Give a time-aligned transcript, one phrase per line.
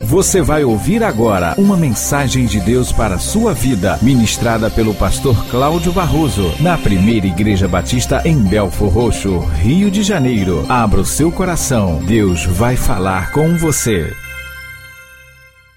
[0.00, 5.36] Você vai ouvir agora uma mensagem de Deus para a sua vida, ministrada pelo pastor
[5.50, 10.64] Cláudio Barroso, na primeira Igreja Batista em Belfor Roxo, Rio de Janeiro.
[10.68, 14.12] Abra o seu coração, Deus vai falar com você.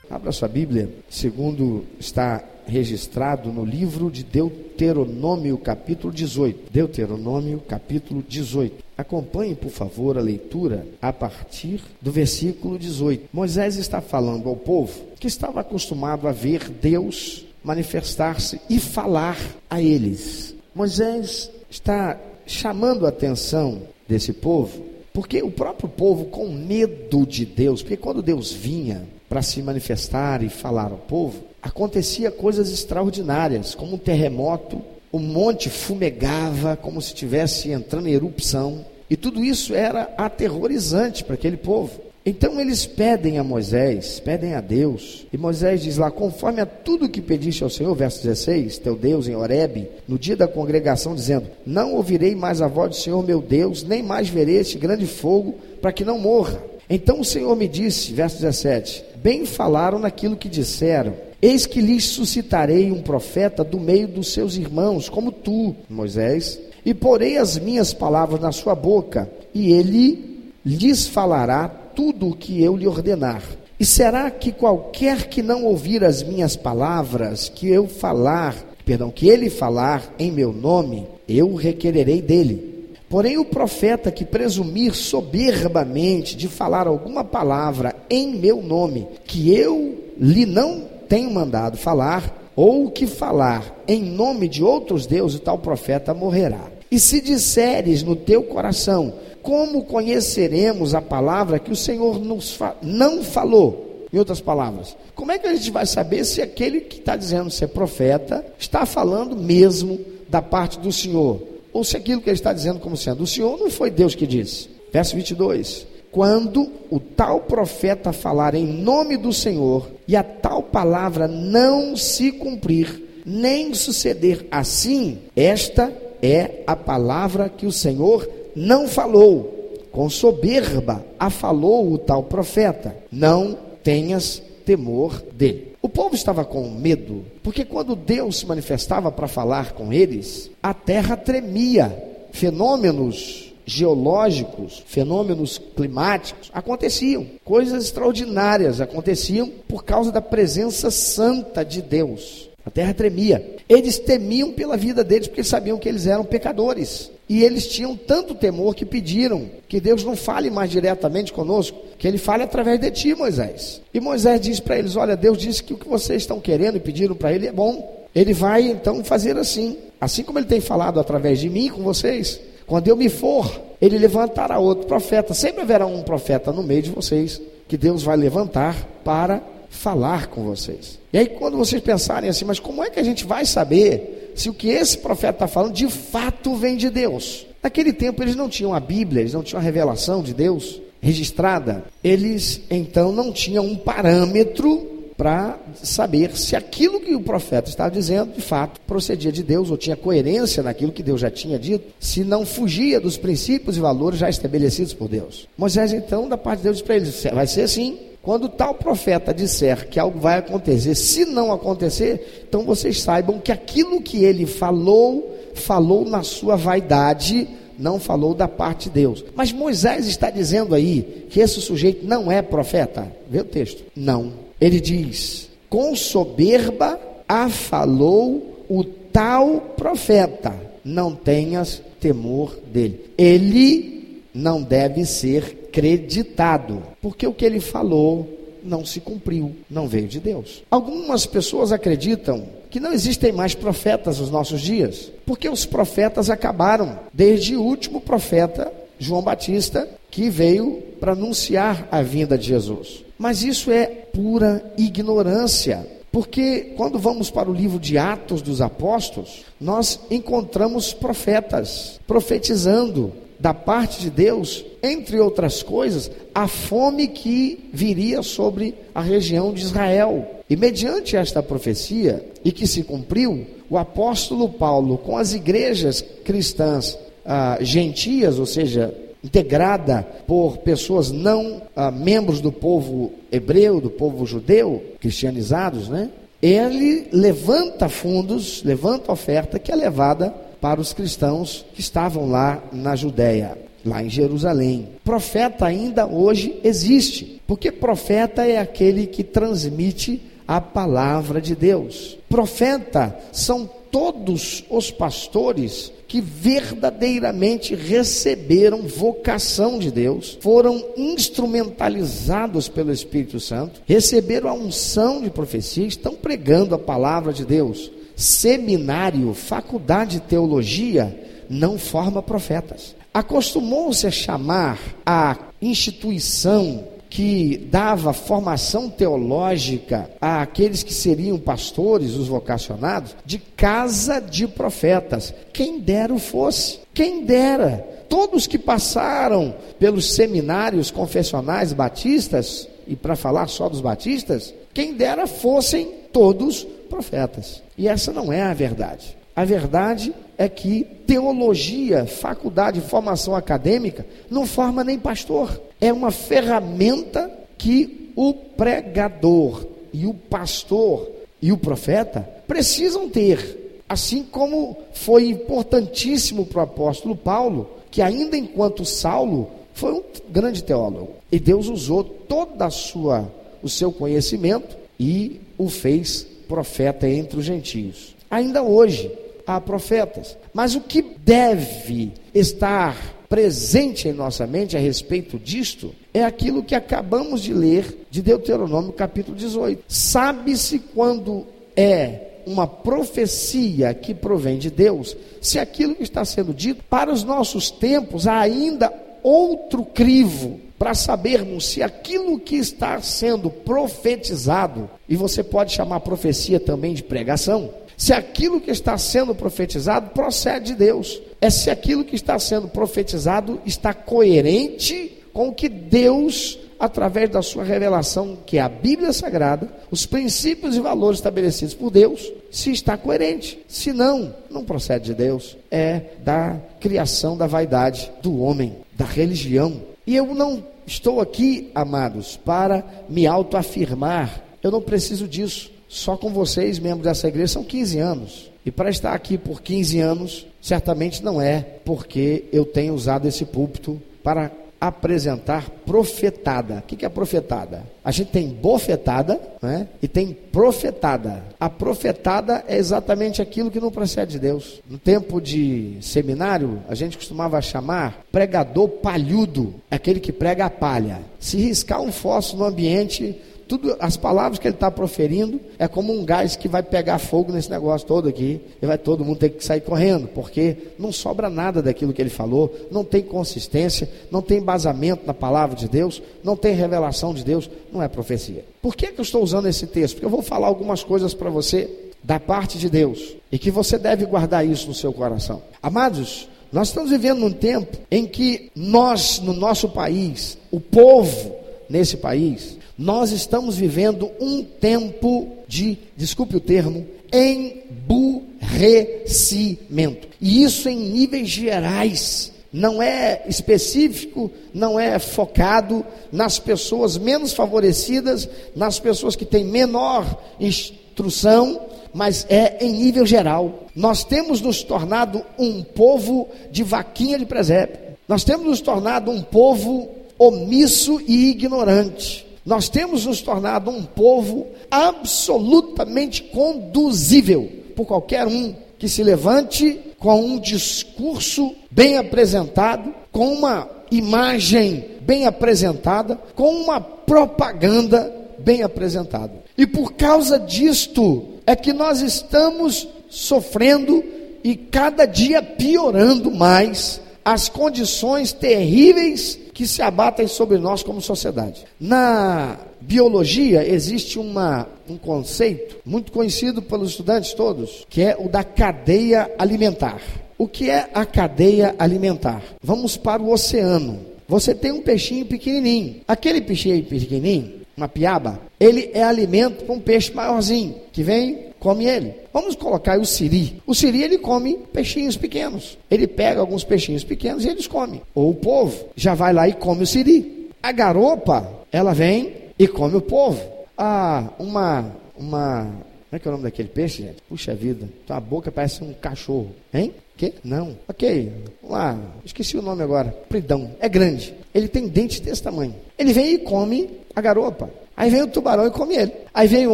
[0.10, 6.72] Abra sua Bíblia, segundo está registrado no livro de Deuteronômio, capítulo 18.
[6.72, 8.84] Deuteronômio, capítulo 18.
[8.98, 13.30] Acompanhe, por favor, a leitura a partir do versículo 18.
[13.34, 19.38] Moisés está falando ao povo que estava acostumado a ver Deus manifestar-se e falar
[19.70, 20.56] a eles.
[20.74, 27.82] Moisés está chamando a atenção desse povo, porque o próprio povo, com medo de Deus,
[27.82, 33.96] porque quando Deus vinha para se manifestar e falar ao povo, acontecia coisas extraordinárias, como
[33.96, 40.14] um terremoto, o monte fumegava como se estivesse entrando em erupção, e tudo isso era
[40.16, 42.00] aterrorizante para aquele povo.
[42.24, 47.10] Então eles pedem a Moisés, pedem a Deus, e Moisés diz lá: conforme a tudo
[47.10, 51.48] que pediste ao Senhor, verso 16, teu Deus em Horebe, no dia da congregação, dizendo:
[51.66, 55.56] Não ouvirei mais a voz do Senhor meu Deus, nem mais verei este grande fogo,
[55.82, 56.62] para que não morra.
[56.90, 62.06] Então o Senhor me disse, verso 17: Bem falaram naquilo que disseram, Eis que lhes
[62.06, 67.94] suscitarei um profeta do meio dos seus irmãos, como tu, Moisés, e porei as minhas
[67.94, 73.44] palavras na sua boca, e ele lhes falará tudo o que eu lhe ordenar.
[73.80, 78.56] E será que qualquer que não ouvir as minhas palavras, que eu falar,
[78.86, 82.76] perdão, que ele falar em meu nome, eu requererei dele.
[83.10, 89.96] Porém, o profeta que presumir soberbamente de falar alguma palavra em meu nome, que eu
[90.18, 96.14] lhe não tenho mandado falar, ou que falar em nome de outros deuses, tal profeta
[96.14, 96.62] morrerá.
[96.90, 102.76] E se disseres no teu coração, como conheceremos a palavra que o Senhor nos fa
[102.82, 104.08] não falou?
[104.14, 107.50] Em outras palavras, como é que a gente vai saber se aquele que está dizendo
[107.50, 111.42] ser profeta está falando mesmo da parte do Senhor?
[111.74, 114.26] Ou se aquilo que ele está dizendo como sendo do Senhor não foi Deus que
[114.26, 114.70] disse?
[114.94, 121.28] Verso 22 quando o tal profeta falar em nome do Senhor e a tal palavra
[121.28, 129.74] não se cumprir, nem suceder assim, esta é a palavra que o Senhor não falou.
[129.92, 132.96] Com soberba a falou o tal profeta.
[133.12, 135.74] Não tenhas temor dele.
[135.82, 140.74] O povo estava com medo, porque quando Deus se manifestava para falar com eles, a
[140.74, 141.94] terra tremia.
[142.32, 147.26] Fenômenos geológicos, fenômenos climáticos aconteciam.
[147.44, 152.50] Coisas extraordinárias aconteciam por causa da presença santa de Deus.
[152.66, 153.56] A terra tremia.
[153.70, 157.12] Eles temiam pela vida deles porque sabiam que eles eram pecadores.
[157.28, 162.08] E eles tinham tanto temor que pediram que Deus não fale mais diretamente conosco, que
[162.08, 163.82] ele fale através de ti, Moisés.
[163.94, 166.80] E Moisés diz para eles: Olha, Deus disse que o que vocês estão querendo e
[166.80, 168.08] pediram para ele é bom.
[168.14, 169.78] Ele vai então fazer assim.
[170.00, 173.98] Assim como ele tem falado através de mim com vocês, quando eu me for, ele
[173.98, 175.34] levantará outro profeta.
[175.34, 180.44] Sempre haverá um profeta no meio de vocês que Deus vai levantar para falar com
[180.44, 181.00] vocês.
[181.12, 184.50] E aí, quando vocês pensarem assim, mas como é que a gente vai saber se
[184.50, 187.46] o que esse profeta está falando de fato vem de Deus?
[187.62, 191.86] Naquele tempo eles não tinham a Bíblia, eles não tinham a revelação de Deus registrada.
[192.04, 198.34] Eles então não tinham um parâmetro para saber se aquilo que o profeta estava dizendo,
[198.34, 202.24] de fato, procedia de Deus ou tinha coerência naquilo que Deus já tinha dito, se
[202.24, 205.48] não fugia dos princípios e valores já estabelecidos por Deus.
[205.58, 207.98] Moisés, então, da parte de Deus, para eles: vai ser assim.
[208.22, 213.52] Quando tal profeta disser que algo vai acontecer, se não acontecer, então vocês saibam que
[213.52, 219.24] aquilo que ele falou, falou na sua vaidade, não falou da parte de Deus.
[219.36, 223.12] Mas Moisés está dizendo aí que esse sujeito não é profeta.
[223.30, 223.84] Vê o texto.
[223.96, 233.06] Não ele diz: com soberba afalou o tal profeta, não tenhas temor dele.
[233.18, 238.28] Ele não deve ser creditado, porque o que ele falou
[238.64, 240.64] não se cumpriu, não veio de Deus.
[240.70, 247.00] Algumas pessoas acreditam que não existem mais profetas nos nossos dias, porque os profetas acabaram,
[247.14, 253.05] desde o último profeta, João Batista, que veio para anunciar a vinda de Jesus.
[253.18, 255.88] Mas isso é pura ignorância.
[256.12, 263.54] Porque quando vamos para o livro de Atos dos Apóstolos, nós encontramos profetas profetizando da
[263.54, 270.26] parte de Deus, entre outras coisas, a fome que viria sobre a região de Israel.
[270.50, 276.98] E mediante esta profecia, e que se cumpriu, o apóstolo Paulo, com as igrejas cristãs
[277.26, 278.94] ah, gentias, ou seja,
[279.26, 286.10] integrada por pessoas não ah, membros do povo hebreu, do povo judeu, cristianizados, né?
[286.42, 290.30] Ele levanta fundos, levanta oferta que é levada
[290.62, 294.90] para os cristãos que estavam lá na Judéia, lá em Jerusalém.
[295.04, 302.18] Profeta ainda hoje existe, porque profeta é aquele que transmite a palavra de Deus.
[302.30, 313.38] Profeta são todos os pastores que verdadeiramente receberam vocação de Deus, foram instrumentalizados pelo Espírito
[313.38, 317.92] Santo, receberam a unção de profecia, estão pregando a palavra de Deus.
[318.16, 322.96] Seminário, faculdade de teologia, não forma profetas.
[323.14, 333.16] Acostumou-se a chamar a instituição que dava formação teológica àqueles que seriam pastores, os vocacionados,
[333.26, 335.34] de casa de profetas.
[335.54, 337.78] Quem dera o fosse, quem dera.
[338.10, 345.26] Todos que passaram pelos seminários confessionais batistas, e para falar só dos batistas, quem dera
[345.26, 347.64] fossem todos profetas.
[347.78, 349.16] E essa não é a verdade.
[349.34, 355.62] A verdade é que teologia, faculdade, formação acadêmica, não forma nem pastor.
[355.80, 361.12] É uma ferramenta que o pregador e o pastor
[361.42, 363.84] e o profeta precisam ter.
[363.88, 370.64] Assim como foi importantíssimo para o apóstolo Paulo, que ainda enquanto Saulo foi um grande
[370.64, 371.14] teólogo.
[371.32, 373.30] E Deus usou toda a sua
[373.62, 378.16] o seu conhecimento e o fez profeta entre os gentios.
[378.30, 379.12] Ainda hoje,
[379.46, 380.38] há profetas.
[380.54, 386.76] Mas o que deve estar presente em nossa mente a respeito disto é aquilo que
[386.76, 389.84] acabamos de ler de Deuteronômio capítulo 18.
[389.88, 391.46] Sabe-se quando
[391.76, 397.24] é uma profecia que provém de Deus, se aquilo que está sendo dito para os
[397.24, 398.94] nossos tempos há ainda
[399.24, 406.60] outro crivo para sabermos se aquilo que está sendo profetizado, e você pode chamar profecia
[406.60, 412.04] também de pregação, se aquilo que está sendo profetizado procede de Deus, é se aquilo
[412.04, 418.58] que está sendo profetizado está coerente com o que Deus, através da sua revelação, que
[418.58, 423.60] é a Bíblia Sagrada, os princípios e valores estabelecidos por Deus, se está coerente.
[423.68, 429.82] Se não, não procede de Deus, é da criação da vaidade do homem, da religião.
[430.08, 436.30] E eu não estou aqui, amados, para me autoafirmar, eu não preciso disso só com
[436.30, 438.52] vocês, membros dessa igreja, são 15 anos.
[438.66, 443.46] E para estar aqui por 15 anos, certamente não é porque eu tenho usado esse
[443.46, 446.80] púlpito para apresentar profetada.
[446.80, 447.84] O que é profetada?
[448.04, 449.88] A gente tem bofetada né?
[450.02, 451.42] e tem profetada.
[451.58, 454.82] A profetada é exatamente aquilo que não procede de Deus.
[454.90, 461.22] No tempo de seminário, a gente costumava chamar pregador palhudo, aquele que prega a palha.
[461.40, 466.14] Se riscar um fósforo no ambiente, tudo, as palavras que ele está proferindo é como
[466.14, 469.50] um gás que vai pegar fogo nesse negócio todo aqui, e vai todo mundo ter
[469.50, 474.42] que sair correndo, porque não sobra nada daquilo que ele falou, não tem consistência, não
[474.42, 478.64] tem embasamento na palavra de Deus, não tem revelação de Deus, não é profecia.
[478.82, 480.16] Por que, que eu estou usando esse texto?
[480.16, 481.90] Porque eu vou falar algumas coisas para você
[482.24, 485.62] da parte de Deus, e que você deve guardar isso no seu coração.
[485.82, 491.56] Amados, nós estamos vivendo num tempo em que nós, no nosso país, o povo
[491.90, 500.30] nesse país, nós estamos vivendo um tempo de, desculpe o termo, emburrecimento.
[500.40, 502.54] E isso em níveis gerais.
[502.72, 510.40] Não é específico, não é focado nas pessoas menos favorecidas, nas pessoas que têm menor
[510.60, 511.80] instrução,
[512.14, 513.86] mas é em nível geral.
[513.96, 518.18] Nós temos nos tornado um povo de vaquinha de presépio.
[518.28, 522.45] Nós temos nos tornado um povo omisso e ignorante.
[522.66, 530.42] Nós temos nos tornado um povo absolutamente conduzível por qualquer um que se levante com
[530.44, 539.54] um discurso bem apresentado, com uma imagem bem apresentada, com uma propaganda bem apresentada.
[539.78, 544.24] E por causa disto é que nós estamos sofrendo
[544.64, 551.86] e cada dia piorando mais as condições terríveis que se abatem sobre nós como sociedade.
[552.00, 558.64] Na biologia existe uma, um conceito muito conhecido pelos estudantes todos, que é o da
[558.64, 560.20] cadeia alimentar.
[560.58, 562.64] O que é a cadeia alimentar?
[562.82, 564.22] Vamos para o oceano.
[564.48, 566.22] Você tem um peixinho pequenininho.
[566.28, 572.08] Aquele peixinho pequenininho, uma piaba, ele é alimento para um peixe maiorzinho, que vem come
[572.08, 572.34] ele.
[572.52, 573.80] Vamos colocar o siri.
[573.86, 576.00] O siri ele come peixinhos pequenos.
[576.10, 578.24] Ele pega alguns peixinhos pequenos e eles comem.
[578.34, 580.72] Ou o povo já vai lá e come o siri.
[580.82, 583.62] A garopa, ela vem e come o povo.
[583.96, 587.38] Ah, uma uma como é que é o nome daquele peixe, gente?
[587.48, 590.12] Puxa vida, tua boca parece um cachorro, hein?
[590.36, 590.56] Que?
[590.64, 590.98] Não.
[591.08, 591.52] Ok,
[591.84, 592.18] lá.
[592.44, 593.30] Esqueci o nome agora.
[593.48, 593.92] Pridão.
[594.00, 594.56] É grande.
[594.74, 595.96] Ele tem dente desse tamanho.
[596.18, 597.90] Ele vem e come a garopa.
[598.18, 599.32] Aí vem o tubarão e come ele.
[599.54, 599.94] Aí vem o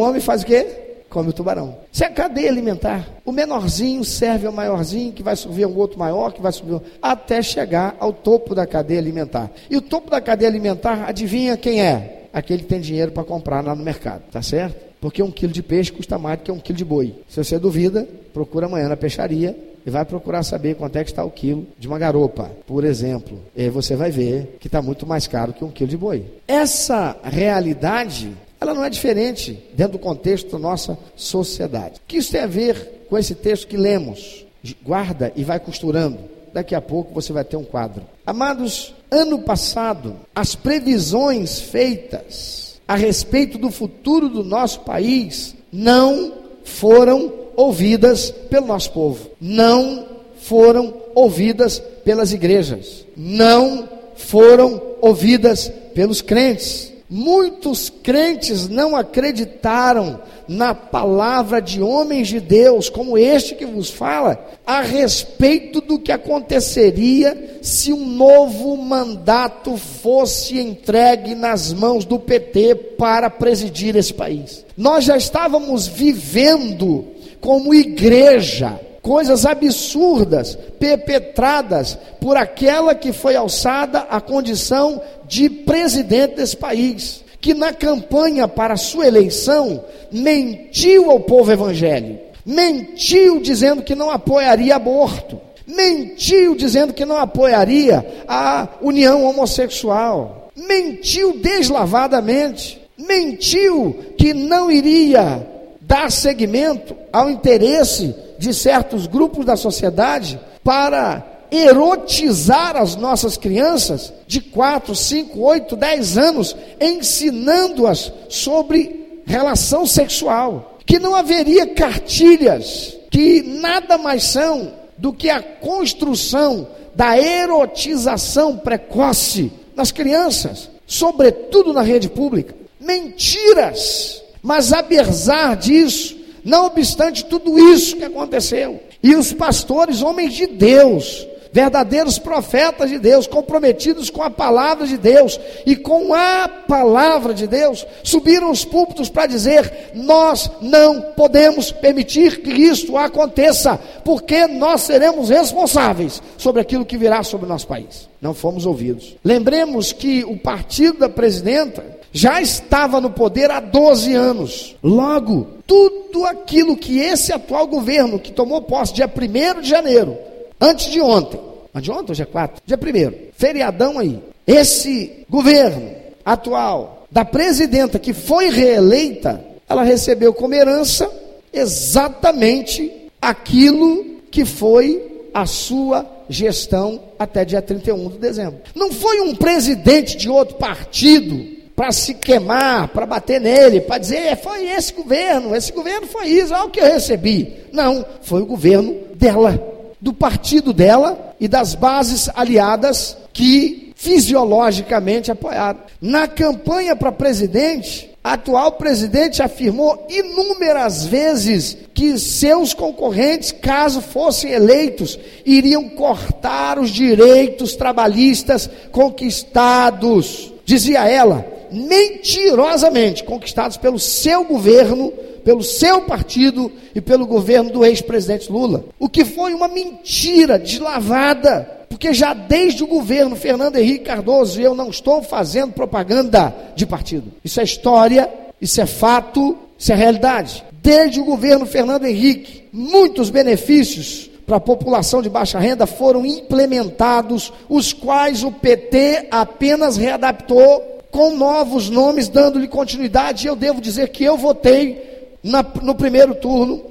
[0.00, 0.91] homem e faz o quê?
[1.12, 1.76] Come o tubarão.
[1.92, 3.06] Isso é cadeia alimentar.
[3.22, 7.42] O menorzinho serve ao maiorzinho, que vai subir um outro maior, que vai subir até
[7.42, 9.50] chegar ao topo da cadeia alimentar.
[9.68, 12.28] E o topo da cadeia alimentar, adivinha quem é?
[12.32, 14.74] Aquele que tem dinheiro para comprar lá no mercado, tá certo?
[15.02, 17.14] Porque um quilo de peixe custa mais do que um quilo de boi.
[17.28, 19.54] Se você duvida, procura amanhã na peixaria
[19.84, 23.38] e vai procurar saber quanto é que está o quilo de uma garopa, por exemplo.
[23.54, 26.24] E aí você vai ver que está muito mais caro que um quilo de boi.
[26.48, 31.96] Essa realidade, ela não é diferente dentro do contexto da nossa sociedade.
[31.96, 34.46] O que isso tem a ver com esse texto que lemos?
[34.84, 36.18] Guarda e vai costurando.
[36.52, 38.04] Daqui a pouco você vai ter um quadro.
[38.24, 47.32] Amados, ano passado, as previsões feitas a respeito do futuro do nosso país não foram
[47.56, 56.91] ouvidas pelo nosso povo, não foram ouvidas pelas igrejas, não foram ouvidas pelos crentes.
[57.14, 64.42] Muitos crentes não acreditaram na palavra de homens de Deus, como este que vos fala,
[64.66, 72.76] a respeito do que aconteceria se um novo mandato fosse entregue nas mãos do PT
[72.96, 74.64] para presidir esse país.
[74.74, 77.04] Nós já estávamos vivendo
[77.42, 86.56] como igreja, coisas absurdas perpetradas por aquela que foi alçada à condição de presidente desse
[86.56, 94.08] país, que na campanha para sua eleição mentiu ao povo evangélico, mentiu dizendo que não
[94.08, 104.70] apoiaria aborto, mentiu dizendo que não apoiaria a união homossexual, mentiu deslavadamente, mentiu que não
[104.70, 105.44] iria
[105.80, 114.40] dar seguimento ao interesse de certos grupos da sociedade para erotizar as nossas crianças de
[114.40, 123.96] 4, 5, 8, 10 anos, ensinando-as sobre relação sexual, que não haveria cartilhas, que nada
[123.96, 132.56] mais são do que a construção da erotização precoce nas crianças, sobretudo na rede pública.
[132.80, 140.46] Mentiras mas apesar disso, não obstante tudo isso que aconteceu, e os pastores, homens de
[140.46, 147.34] Deus, verdadeiros profetas de Deus, comprometidos com a palavra de Deus e com a palavra
[147.34, 154.46] de Deus, subiram os púlpitos para dizer: Nós não podemos permitir que isto aconteça, porque
[154.46, 158.08] nós seremos responsáveis sobre aquilo que virá sobre o nosso país.
[158.20, 159.16] Não fomos ouvidos.
[159.22, 164.76] Lembremos que o partido da presidenta já estava no poder há 12 anos.
[164.82, 170.16] Logo, tudo aquilo que esse atual governo, que tomou posse dia 1 de janeiro,
[170.60, 171.40] antes de ontem,
[171.74, 175.90] antes de ontem, hoje é 4, dia 1 feriadão aí, esse governo
[176.24, 181.10] atual, da presidenta que foi reeleita, ela recebeu como herança
[181.52, 188.60] exatamente aquilo que foi a sua gestão até dia 31 de dezembro.
[188.74, 194.18] Não foi um presidente de outro partido para se queimar, para bater nele, para dizer,
[194.18, 197.56] é, foi esse governo, esse governo foi isso, olha o que eu recebi.
[197.72, 199.60] Não, foi o governo dela,
[200.00, 205.78] do partido dela e das bases aliadas que fisiologicamente apoiaram.
[206.00, 214.52] Na campanha para presidente, a atual presidente afirmou inúmeras vezes que seus concorrentes, caso fossem
[214.52, 220.52] eleitos, iriam cortar os direitos trabalhistas conquistados.
[220.64, 225.12] Dizia ela, mentirosamente conquistados pelo seu governo,
[225.44, 228.84] pelo seu partido e pelo governo do ex-presidente Lula.
[228.98, 234.74] O que foi uma mentira deslavada, porque já desde o governo Fernando Henrique Cardoso, eu
[234.74, 237.32] não estou fazendo propaganda de partido.
[237.44, 240.64] Isso é história, isso é fato, isso é realidade.
[240.82, 247.52] Desde o governo Fernando Henrique, muitos benefícios para a população de baixa renda foram implementados,
[247.68, 253.46] os quais o PT apenas readaptou com novos nomes, dando-lhe continuidade.
[253.46, 256.82] Eu devo dizer que eu votei na, no primeiro turno,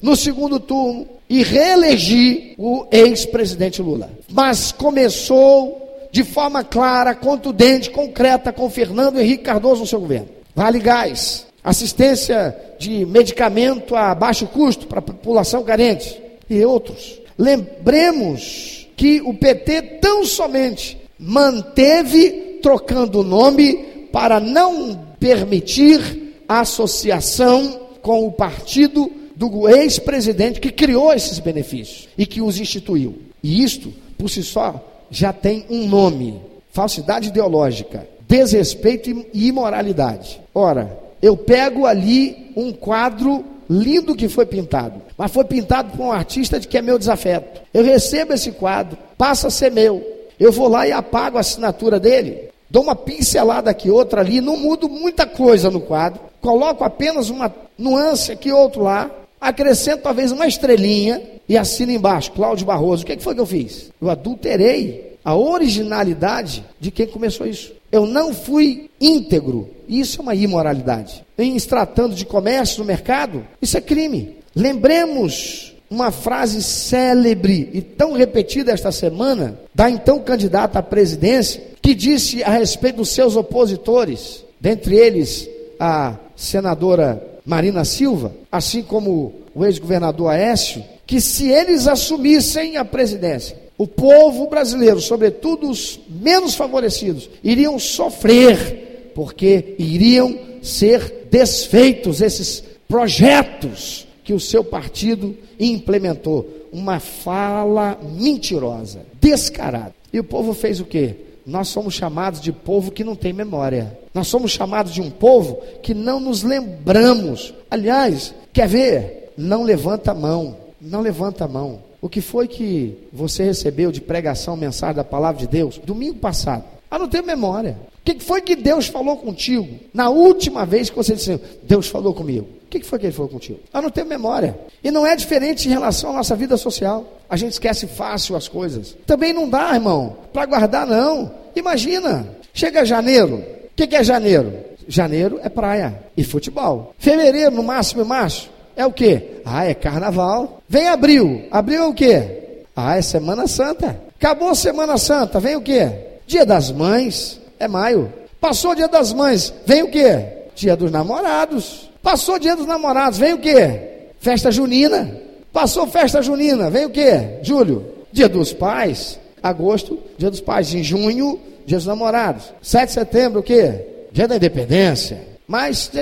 [0.00, 4.10] no segundo turno, e reelegi o ex-presidente Lula.
[4.32, 10.28] Mas começou de forma clara, contundente, concreta com Fernando Henrique Cardoso no seu governo.
[10.54, 16.18] Vale Gás, assistência de medicamento a baixo custo para a população carente
[16.48, 17.20] e outros.
[17.36, 28.26] Lembremos que o PT tão somente manteve trocando o nome para não permitir associação com
[28.26, 33.18] o partido do ex-presidente que criou esses benefícios e que os instituiu.
[33.42, 36.40] E isto, por si só, já tem um nome:
[36.72, 40.40] falsidade ideológica, desrespeito e imoralidade.
[40.54, 46.12] Ora, eu pego ali um quadro lindo que foi pintado, mas foi pintado por um
[46.12, 47.60] artista de que é meu desafeto.
[47.74, 50.15] Eu recebo esse quadro, passa a ser meu.
[50.38, 54.56] Eu vou lá e apago a assinatura dele, dou uma pincelada aqui, outra ali, não
[54.56, 60.46] mudo muita coisa no quadro, coloco apenas uma nuance aqui, outro lá, acrescento talvez uma
[60.46, 63.02] estrelinha e assino embaixo, Cláudio Barroso.
[63.02, 63.90] O que, é foi que eu fiz?
[64.00, 67.72] Eu adulterei a originalidade de quem começou isso.
[67.90, 69.70] Eu não fui íntegro.
[69.88, 71.24] Isso é uma imoralidade.
[71.38, 74.36] Em se tratando de comércio no mercado, isso é crime.
[74.54, 81.94] Lembremos uma frase célebre e tão repetida esta semana da então candidata à presidência, que
[81.94, 89.64] disse a respeito dos seus opositores, dentre eles a senadora Marina Silva, assim como o
[89.64, 97.30] ex-governador Aécio, que se eles assumissem a presidência, o povo brasileiro, sobretudo os menos favorecidos,
[97.44, 106.66] iriam sofrer, porque iriam ser desfeitos esses projetos que o seu partido implementou.
[106.72, 109.94] Uma fala mentirosa, descarada.
[110.12, 111.14] E o povo fez o quê?
[111.46, 113.96] Nós somos chamados de povo que não tem memória.
[114.12, 117.54] Nós somos chamados de um povo que não nos lembramos.
[117.70, 119.32] Aliás, quer ver?
[119.38, 120.56] Não levanta a mão.
[120.80, 121.78] Não levanta a mão.
[122.02, 126.64] O que foi que você recebeu de pregação, mensagem da palavra de Deus domingo passado?
[126.96, 127.76] Ah, não tenho memória.
[127.98, 132.14] O que foi que Deus falou contigo na última vez que você disse, Deus falou
[132.14, 132.46] comigo?
[132.64, 133.60] O que foi que ele falou contigo?
[133.72, 134.58] Eu não tenho memória.
[134.82, 137.04] E não é diferente em relação à nossa vida social.
[137.28, 138.96] A gente esquece fácil as coisas.
[139.06, 141.30] Também não dá, irmão, para guardar, não.
[141.54, 143.44] Imagina, chega janeiro.
[143.66, 144.54] O que, é janeiro?
[144.88, 146.94] Janeiro é praia e futebol.
[146.98, 149.42] Fevereiro, no máximo e março, é o que?
[149.44, 150.62] Ah, é carnaval.
[150.66, 151.46] Vem abril.
[151.50, 152.64] Abril é o que?
[152.74, 154.00] Ah, é Semana Santa.
[154.18, 156.05] Acabou Semana Santa, vem o que?
[156.26, 158.12] Dia das Mães, é maio.
[158.40, 160.24] Passou o Dia das Mães, vem o que?
[160.54, 161.86] Dia dos Namorados.
[162.06, 163.80] Passou dia dos namorados, vem o quê?
[164.20, 165.12] Festa junina.
[165.52, 167.40] Passou festa junina, vem o quê?
[167.42, 169.18] Julho, dia dos pais.
[169.42, 170.72] Agosto, dia dos pais.
[170.72, 172.44] Em junho, dia dos namorados.
[172.62, 173.80] 7 de setembro, o quê?
[174.12, 175.20] Dia da independência.
[175.48, 175.98] Mas, o que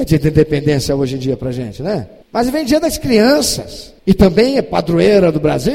[0.00, 2.06] é dia da independência hoje em dia pra gente, né?
[2.32, 3.92] Mas vem dia das crianças.
[4.06, 5.74] E também é padroeira do Brasil.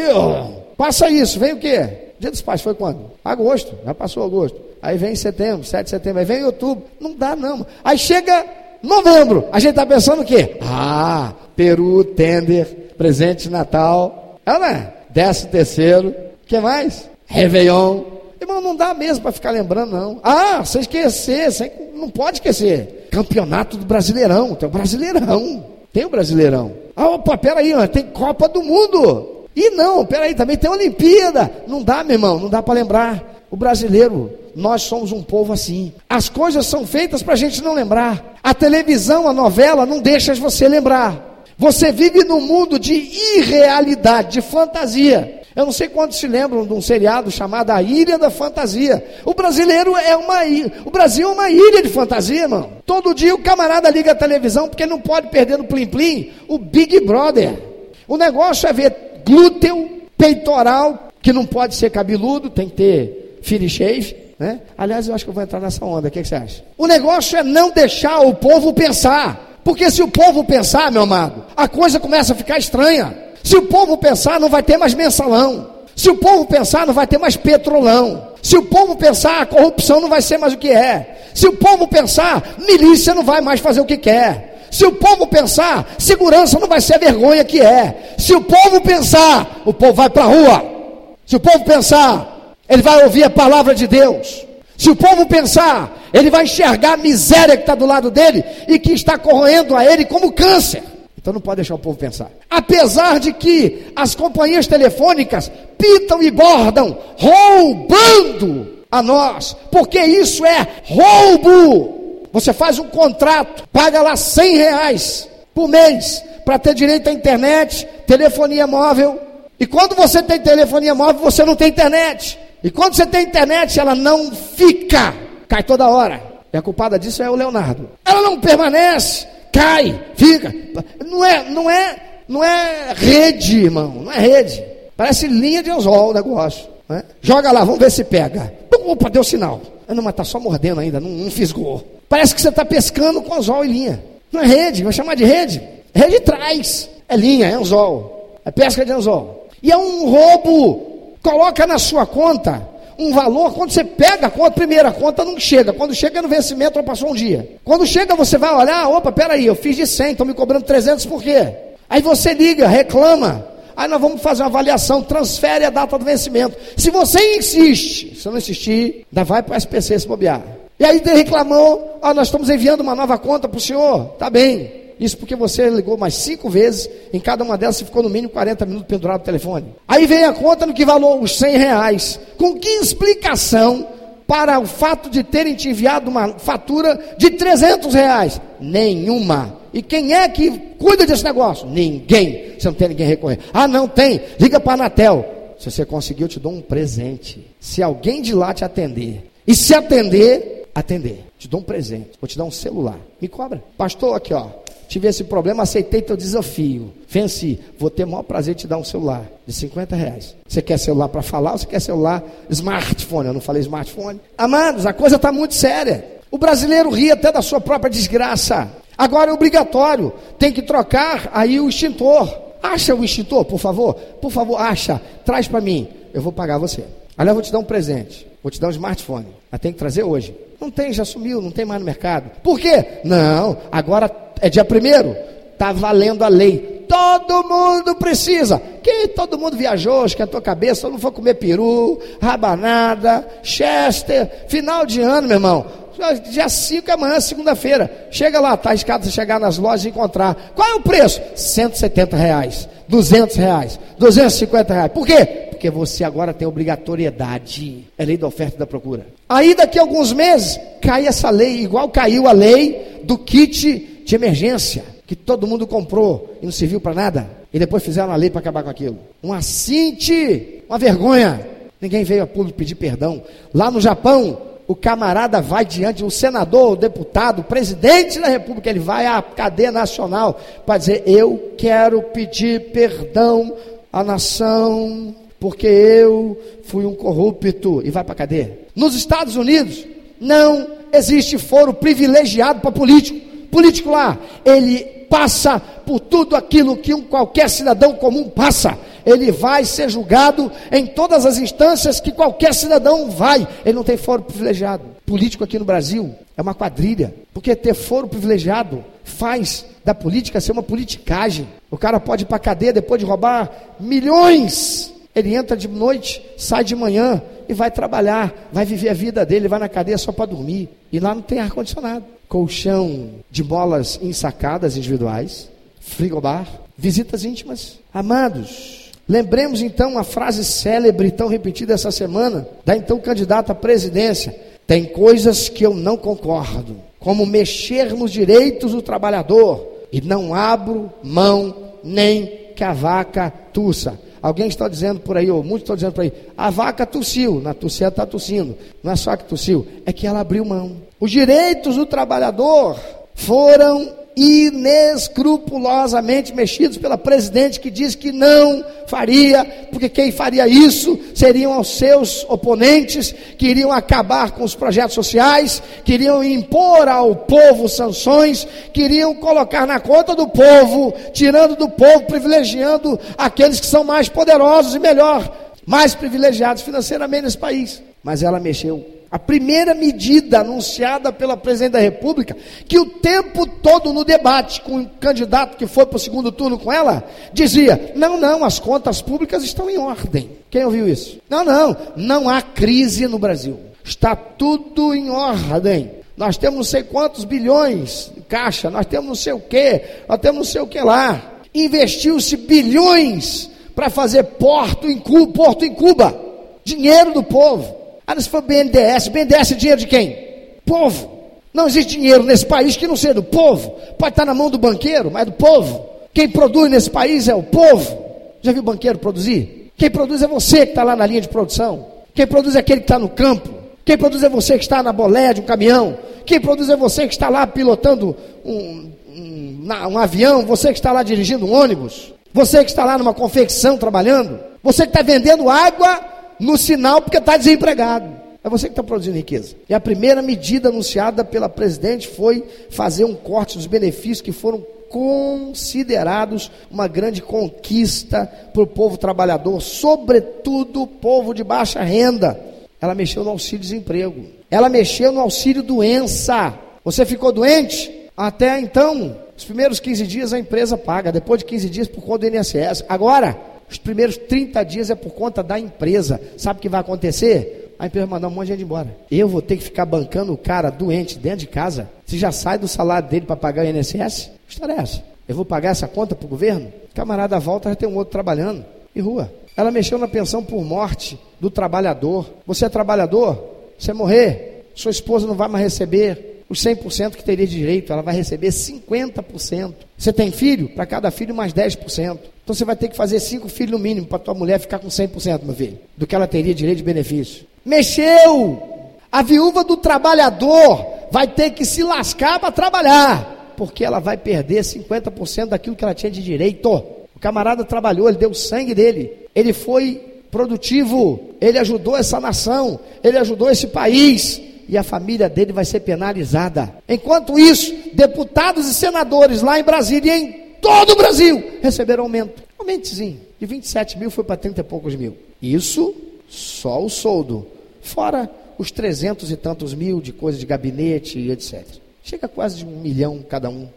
[0.77, 2.04] Passa isso, vem o quê?
[2.19, 3.11] Dia dos pais foi quando?
[3.23, 4.59] Agosto, já passou agosto.
[4.81, 6.85] Aí vem setembro, 7 de setembro, aí vem outubro.
[6.99, 7.65] Não dá não.
[7.83, 8.45] Aí chega
[8.81, 10.57] Novembro, a gente está pensando o quê?
[10.61, 14.39] Ah, Peru, tender, presente de Natal.
[14.45, 14.93] É, né?
[15.09, 16.09] Décimo terceiro.
[16.09, 17.09] O que mais?
[17.25, 18.03] Réveillon.
[18.39, 20.19] Irmão, não dá mesmo para ficar lembrando, não.
[20.21, 23.07] Ah, você esquecer, você não pode esquecer.
[23.09, 25.65] Campeonato do Brasileirão, tem o Brasileirão.
[25.91, 26.73] Tem o Brasileirão.
[26.95, 29.34] Ah, opa, peraí, tem Copa do Mundo.
[29.55, 31.51] E não, peraí, também tem Olimpíada.
[31.67, 33.23] Não dá, meu irmão, não dá para lembrar.
[33.49, 35.93] O brasileiro, nós somos um povo assim.
[36.09, 38.35] As coisas são feitas para a gente não lembrar.
[38.43, 41.43] A televisão, a novela, não deixa você lembrar.
[41.57, 45.41] Você vive num mundo de irrealidade, de fantasia.
[45.55, 49.01] Eu não sei quantos se lembram de um seriado chamado A Ilha da Fantasia.
[49.23, 50.73] O brasileiro é uma ilha.
[50.83, 52.71] O Brasil é uma ilha de fantasia, irmão.
[52.85, 56.57] Todo dia o camarada liga a televisão porque não pode perder no Plim Plim o
[56.57, 57.57] Big Brother.
[58.05, 63.73] O negócio é ver glúteo, peitoral, que não pode ser cabeludo, tem que ter finish
[63.73, 64.59] shave, né?
[64.77, 66.07] Aliás, eu acho que eu vou entrar nessa onda.
[66.07, 66.63] O que, que você acha?
[66.77, 69.59] O negócio é não deixar o povo pensar.
[69.63, 73.17] Porque se o povo pensar, meu amado, a coisa começa a ficar estranha.
[73.43, 75.69] Se o povo pensar, não vai ter mais mensalão.
[75.95, 78.27] Se o povo pensar, não vai ter mais petrolão.
[78.43, 81.29] Se o povo pensar, a corrupção não vai ser mais o que é.
[81.33, 84.54] Se o povo pensar, milícia não vai mais fazer o que quer.
[84.75, 88.13] Se o povo pensar, segurança não vai ser a vergonha que é.
[88.17, 90.65] Se o povo pensar, o povo vai para a rua.
[91.25, 94.45] Se o povo pensar, ele vai ouvir a palavra de Deus.
[94.77, 98.77] Se o povo pensar, ele vai enxergar a miséria que está do lado dele e
[98.77, 100.83] que está corroendo a ele como câncer.
[101.17, 102.29] Então não pode deixar o povo pensar.
[102.49, 110.67] Apesar de que as companhias telefônicas pitam e bordam, roubando a nós, porque isso é
[110.83, 111.94] roubo.
[112.35, 117.87] Você faz um contrato, paga lá 100 reais por mês para ter direito à internet,
[118.05, 119.17] telefonia móvel.
[119.57, 122.37] E quando você tem telefonia móvel, você não tem internet.
[122.61, 125.13] E quando você tem internet, ela não fica,
[125.47, 126.21] cai toda hora.
[126.51, 127.89] E a culpada disso é o Leonardo.
[128.03, 130.53] Ela não permanece, cai, fica.
[131.05, 131.95] Não é, não é,
[132.27, 134.61] não é rede, irmão, não é rede.
[134.97, 136.67] Parece linha de anzol o negócio.
[136.89, 137.01] Né?
[137.21, 138.53] Joga lá, vamos ver se pega.
[138.85, 139.61] Opa, deu sinal.
[139.87, 141.83] Não, mas tá só mordendo ainda, não, não fisgou.
[142.09, 144.03] Parece que você está pescando com anzol e linha.
[144.31, 145.61] Não é rede, vai chamar de rede.
[145.93, 146.89] Rede traz.
[147.07, 148.39] É linha, é anzol.
[148.43, 149.47] É pesca de anzol.
[149.61, 151.15] E é um roubo.
[151.21, 155.73] Coloca na sua conta um valor, quando você pega a conta, primeira conta não chega.
[155.73, 157.57] Quando chega no vencimento, passou um dia.
[157.63, 161.05] Quando chega, você vai olhar, opa, peraí, eu fiz de 100, estão me cobrando 300
[161.05, 161.53] por quê?
[161.89, 163.45] Aí você liga, reclama.
[163.75, 166.57] Aí nós vamos fazer uma avaliação, transfere a data do vencimento.
[166.77, 170.41] Se você insiste, se não insistir, ainda vai para o SPC se bobear.
[170.79, 174.15] E aí reclamou, ah, nós estamos enviando uma nova conta para o senhor.
[174.17, 174.85] Tá bem.
[174.99, 178.31] Isso porque você ligou mais cinco vezes, em cada uma delas você ficou no mínimo
[178.31, 179.75] 40 minutos pendurado no telefone.
[179.87, 182.19] Aí vem a conta no que valor os 100 reais.
[182.37, 183.87] Com que explicação
[184.25, 188.41] para o fato de terem te enviado uma fatura de 300 reais?
[188.59, 189.57] Nenhuma.
[189.75, 191.67] E quem é que cuida desse negócio?
[191.67, 192.53] Ninguém.
[192.57, 193.39] Você não tem ninguém a recorrer.
[193.53, 194.21] Ah, não tem.
[194.39, 195.53] Liga para a Anatel.
[195.59, 197.45] Se você conseguir, eu te dou um presente.
[197.59, 199.29] Se alguém de lá te atender.
[199.45, 201.25] E se atender, atender.
[201.37, 202.11] Te dou um presente.
[202.21, 202.97] Vou te dar um celular.
[203.21, 203.61] Me cobra.
[203.77, 204.47] Pastor, aqui ó
[204.87, 206.93] tive esse problema, aceitei teu desafio.
[207.07, 207.59] Venci.
[207.77, 210.35] Vou ter o maior prazer de te dar um celular de 50 reais.
[210.47, 213.27] Você quer celular para falar ou você quer celular smartphone?
[213.27, 214.19] Eu não falei smartphone.
[214.37, 216.05] Amados, a coisa está muito séria.
[216.31, 218.69] O brasileiro ri até da sua própria desgraça.
[218.97, 220.13] Agora é obrigatório.
[220.37, 222.45] Tem que trocar aí o extintor.
[222.61, 223.93] Acha o extintor, por favor.
[223.93, 225.01] Por favor, acha.
[225.23, 225.87] Traz para mim.
[226.13, 226.83] Eu vou pagar você.
[227.17, 228.27] Aliás, vou te dar um presente.
[228.41, 229.27] Vou te dar um smartphone.
[229.51, 230.35] Mas tem que trazer hoje.
[230.59, 232.29] Não tem, já sumiu, não tem mais no mercado.
[232.41, 232.99] Por quê?
[233.03, 234.09] Não, agora
[234.41, 235.15] é dia primeiro.
[235.53, 236.85] Está valendo a lei.
[236.87, 238.61] Todo mundo precisa.
[238.83, 244.45] Que todo mundo viajou, esquentou a cabeça, não foi comer peru, rabanada, chester.
[244.47, 245.65] Final de ano, meu irmão.
[246.29, 248.07] Dia 5 amanhã, segunda-feira.
[248.11, 250.53] Chega lá, tá escada chegar nas lojas e encontrar.
[250.55, 251.21] Qual é o preço?
[251.35, 254.91] 170 reais, 200 reais, 250 reais.
[254.91, 255.25] Por quê?
[255.49, 257.87] Porque você agora tem obrigatoriedade.
[257.97, 259.07] É lei da oferta e da procura.
[259.27, 264.15] Aí daqui a alguns meses cai essa lei, igual caiu a lei do kit de
[264.15, 267.29] emergência, que todo mundo comprou e não serviu para nada.
[267.53, 268.99] E depois fizeram a lei para acabar com aquilo.
[269.23, 271.47] Um assinte, uma vergonha.
[271.79, 273.23] Ninguém veio a público pedir perdão.
[273.53, 278.69] Lá no Japão, o camarada vai diante, o senador, o deputado, o presidente da república,
[278.69, 283.55] ele vai à cadeia nacional para dizer: Eu quero pedir perdão
[283.93, 288.59] à nação, porque eu fui um corrupto, e vai para a cadeia.
[288.75, 289.85] Nos Estados Unidos,
[290.19, 293.19] não existe foro privilegiado para político.
[293.51, 298.77] Político lá, ele passa por tudo aquilo que um qualquer cidadão comum passa.
[299.05, 303.47] Ele vai ser julgado em todas as instâncias que qualquer cidadão vai.
[303.65, 304.83] Ele não tem foro privilegiado.
[305.05, 310.51] Político aqui no Brasil é uma quadrilha, porque ter foro privilegiado faz da política ser
[310.51, 311.47] uma politicagem.
[311.69, 316.65] O cara pode ir para cadeia depois de roubar milhões ele entra de noite, sai
[316.65, 320.25] de manhã e vai trabalhar, vai viver a vida dele, vai na cadeia só para
[320.25, 320.69] dormir.
[320.91, 322.03] E lá não tem ar-condicionado.
[322.27, 326.45] Colchão de bolas ensacadas individuais, frigobar,
[326.77, 327.79] visitas íntimas.
[327.93, 334.35] Amados, lembremos então a frase célebre tão repetida essa semana da então candidata à presidência.
[334.67, 340.91] Tem coisas que eu não concordo, como mexer nos direitos do trabalhador, e não abro
[341.03, 343.99] mão nem que a vaca tussa.
[344.21, 347.53] Alguém está dizendo por aí, ou muitos estão dizendo por aí, a vaca tossiu, na
[347.53, 348.57] tossia está tossindo.
[348.81, 350.77] Não é só que tossiu, é que ela abriu mão.
[350.99, 352.75] Os direitos do trabalhador
[353.13, 361.59] foram inescrupulosamente mexidos pela presidente que diz que não faria, porque quem faria isso seriam
[361.59, 368.47] os seus oponentes, que iriam acabar com os projetos sociais, queriam impor ao povo sanções,
[368.71, 374.75] queriam colocar na conta do povo, tirando do povo, privilegiando aqueles que são mais poderosos
[374.75, 375.29] e melhor,
[375.65, 377.83] mais privilegiados financeiramente nesse país.
[378.01, 382.35] Mas ela mexeu a primeira medida anunciada pela presidente da República,
[382.67, 386.59] que o tempo todo no debate com o candidato que foi para o segundo turno
[386.59, 387.01] com ela,
[387.31, 390.31] dizia: não, não, as contas públicas estão em ordem.
[390.49, 391.21] Quem ouviu isso?
[391.29, 393.57] Não, não, não há crise no Brasil.
[393.85, 395.91] Está tudo em ordem.
[396.17, 400.19] Nós temos não sei quantos bilhões de caixa, nós temos não sei o que, nós
[400.19, 401.39] temos não sei o que lá.
[401.53, 406.21] Investiu-se bilhões para fazer porto em Cuba, porto em Cuba.
[406.65, 407.84] Dinheiro do povo.
[408.07, 410.17] Ah, se for BNDES, BNDES é dinheiro de quem?
[410.65, 411.15] Povo.
[411.53, 413.77] Não existe dinheiro nesse país que não seja do povo.
[413.97, 415.85] Pode estar na mão do banqueiro, mas é do povo.
[416.13, 418.05] Quem produz nesse país é o povo.
[418.41, 419.71] Já viu banqueiro produzir?
[419.77, 421.87] Quem produz é você que está lá na linha de produção.
[422.13, 423.49] Quem produz é aquele que está no campo.
[423.83, 425.97] Quem produz é você que está na boleia de um caminhão.
[426.25, 430.45] Quem produz é você que está lá pilotando um, um, um avião.
[430.45, 432.13] Você que está lá dirigindo um ônibus.
[432.33, 434.39] Você que está lá numa confecção trabalhando.
[434.63, 438.25] Você que está vendendo água no sinal porque está desempregado.
[438.43, 439.55] É você que está produzindo riqueza.
[439.67, 444.63] E a primeira medida anunciada pela presidente foi fazer um corte dos benefícios que foram
[444.87, 452.39] considerados uma grande conquista para o povo trabalhador, sobretudo o povo de baixa renda.
[452.79, 454.25] Ela mexeu no auxílio desemprego.
[454.49, 456.53] Ela mexeu no auxílio doença.
[456.83, 457.91] Você ficou doente?
[458.15, 462.29] Até então, os primeiros 15 dias a empresa paga, depois de 15 dias por conta
[462.29, 462.85] do INSS.
[462.87, 463.35] Agora,
[463.69, 466.19] os primeiros 30 dias é por conta da empresa.
[466.37, 467.73] Sabe o que vai acontecer?
[467.77, 468.95] A empresa mandar um monte de gente embora.
[469.11, 471.89] Eu vou ter que ficar bancando o cara doente dentro de casa.
[472.05, 474.31] Se já sai do salário dele para pagar o INSS?
[474.47, 475.03] Que história é essa?
[475.27, 476.71] Eu vou pagar essa conta para o governo?
[476.93, 478.63] Camarada volta, já tem um outro trabalhando.
[478.95, 479.31] E rua.
[479.57, 482.29] Ela mexeu na pensão por morte do trabalhador.
[482.45, 483.55] Você é trabalhador?
[483.77, 488.15] Você morrer, sua esposa não vai mais receber os 100% que teria direito, ela vai
[488.15, 489.73] receber 50%.
[489.97, 490.69] Você tem filho?
[490.69, 492.19] Para cada filho, mais 10%.
[492.43, 494.87] Então você vai ter que fazer cinco filhos no mínimo para tua mulher ficar com
[494.87, 497.45] 100%, meu filho, do que ela teria direito de benefício.
[497.65, 498.61] Mexeu!
[499.11, 504.61] A viúva do trabalhador vai ter que se lascar para trabalhar, porque ela vai perder
[504.61, 506.69] 50% daquilo que ela tinha de direito.
[507.15, 512.79] O camarada trabalhou, ele deu o sangue dele, ele foi produtivo, ele ajudou essa nação,
[513.03, 516.73] ele ajudou esse país e a família dele vai ser penalizada.
[516.87, 522.43] Enquanto isso, deputados e senadores lá em Brasília e em todo o Brasil receberam aumento.
[522.57, 525.15] Aumentezinho, de 27 mil foi para 30 e poucos mil.
[525.41, 525.93] Isso
[526.27, 527.47] só o soldo,
[527.81, 531.65] fora os 300 e tantos mil de coisa de gabinete e etc.
[532.03, 533.63] Chega quase de um milhão cada um.
[533.65, 533.69] O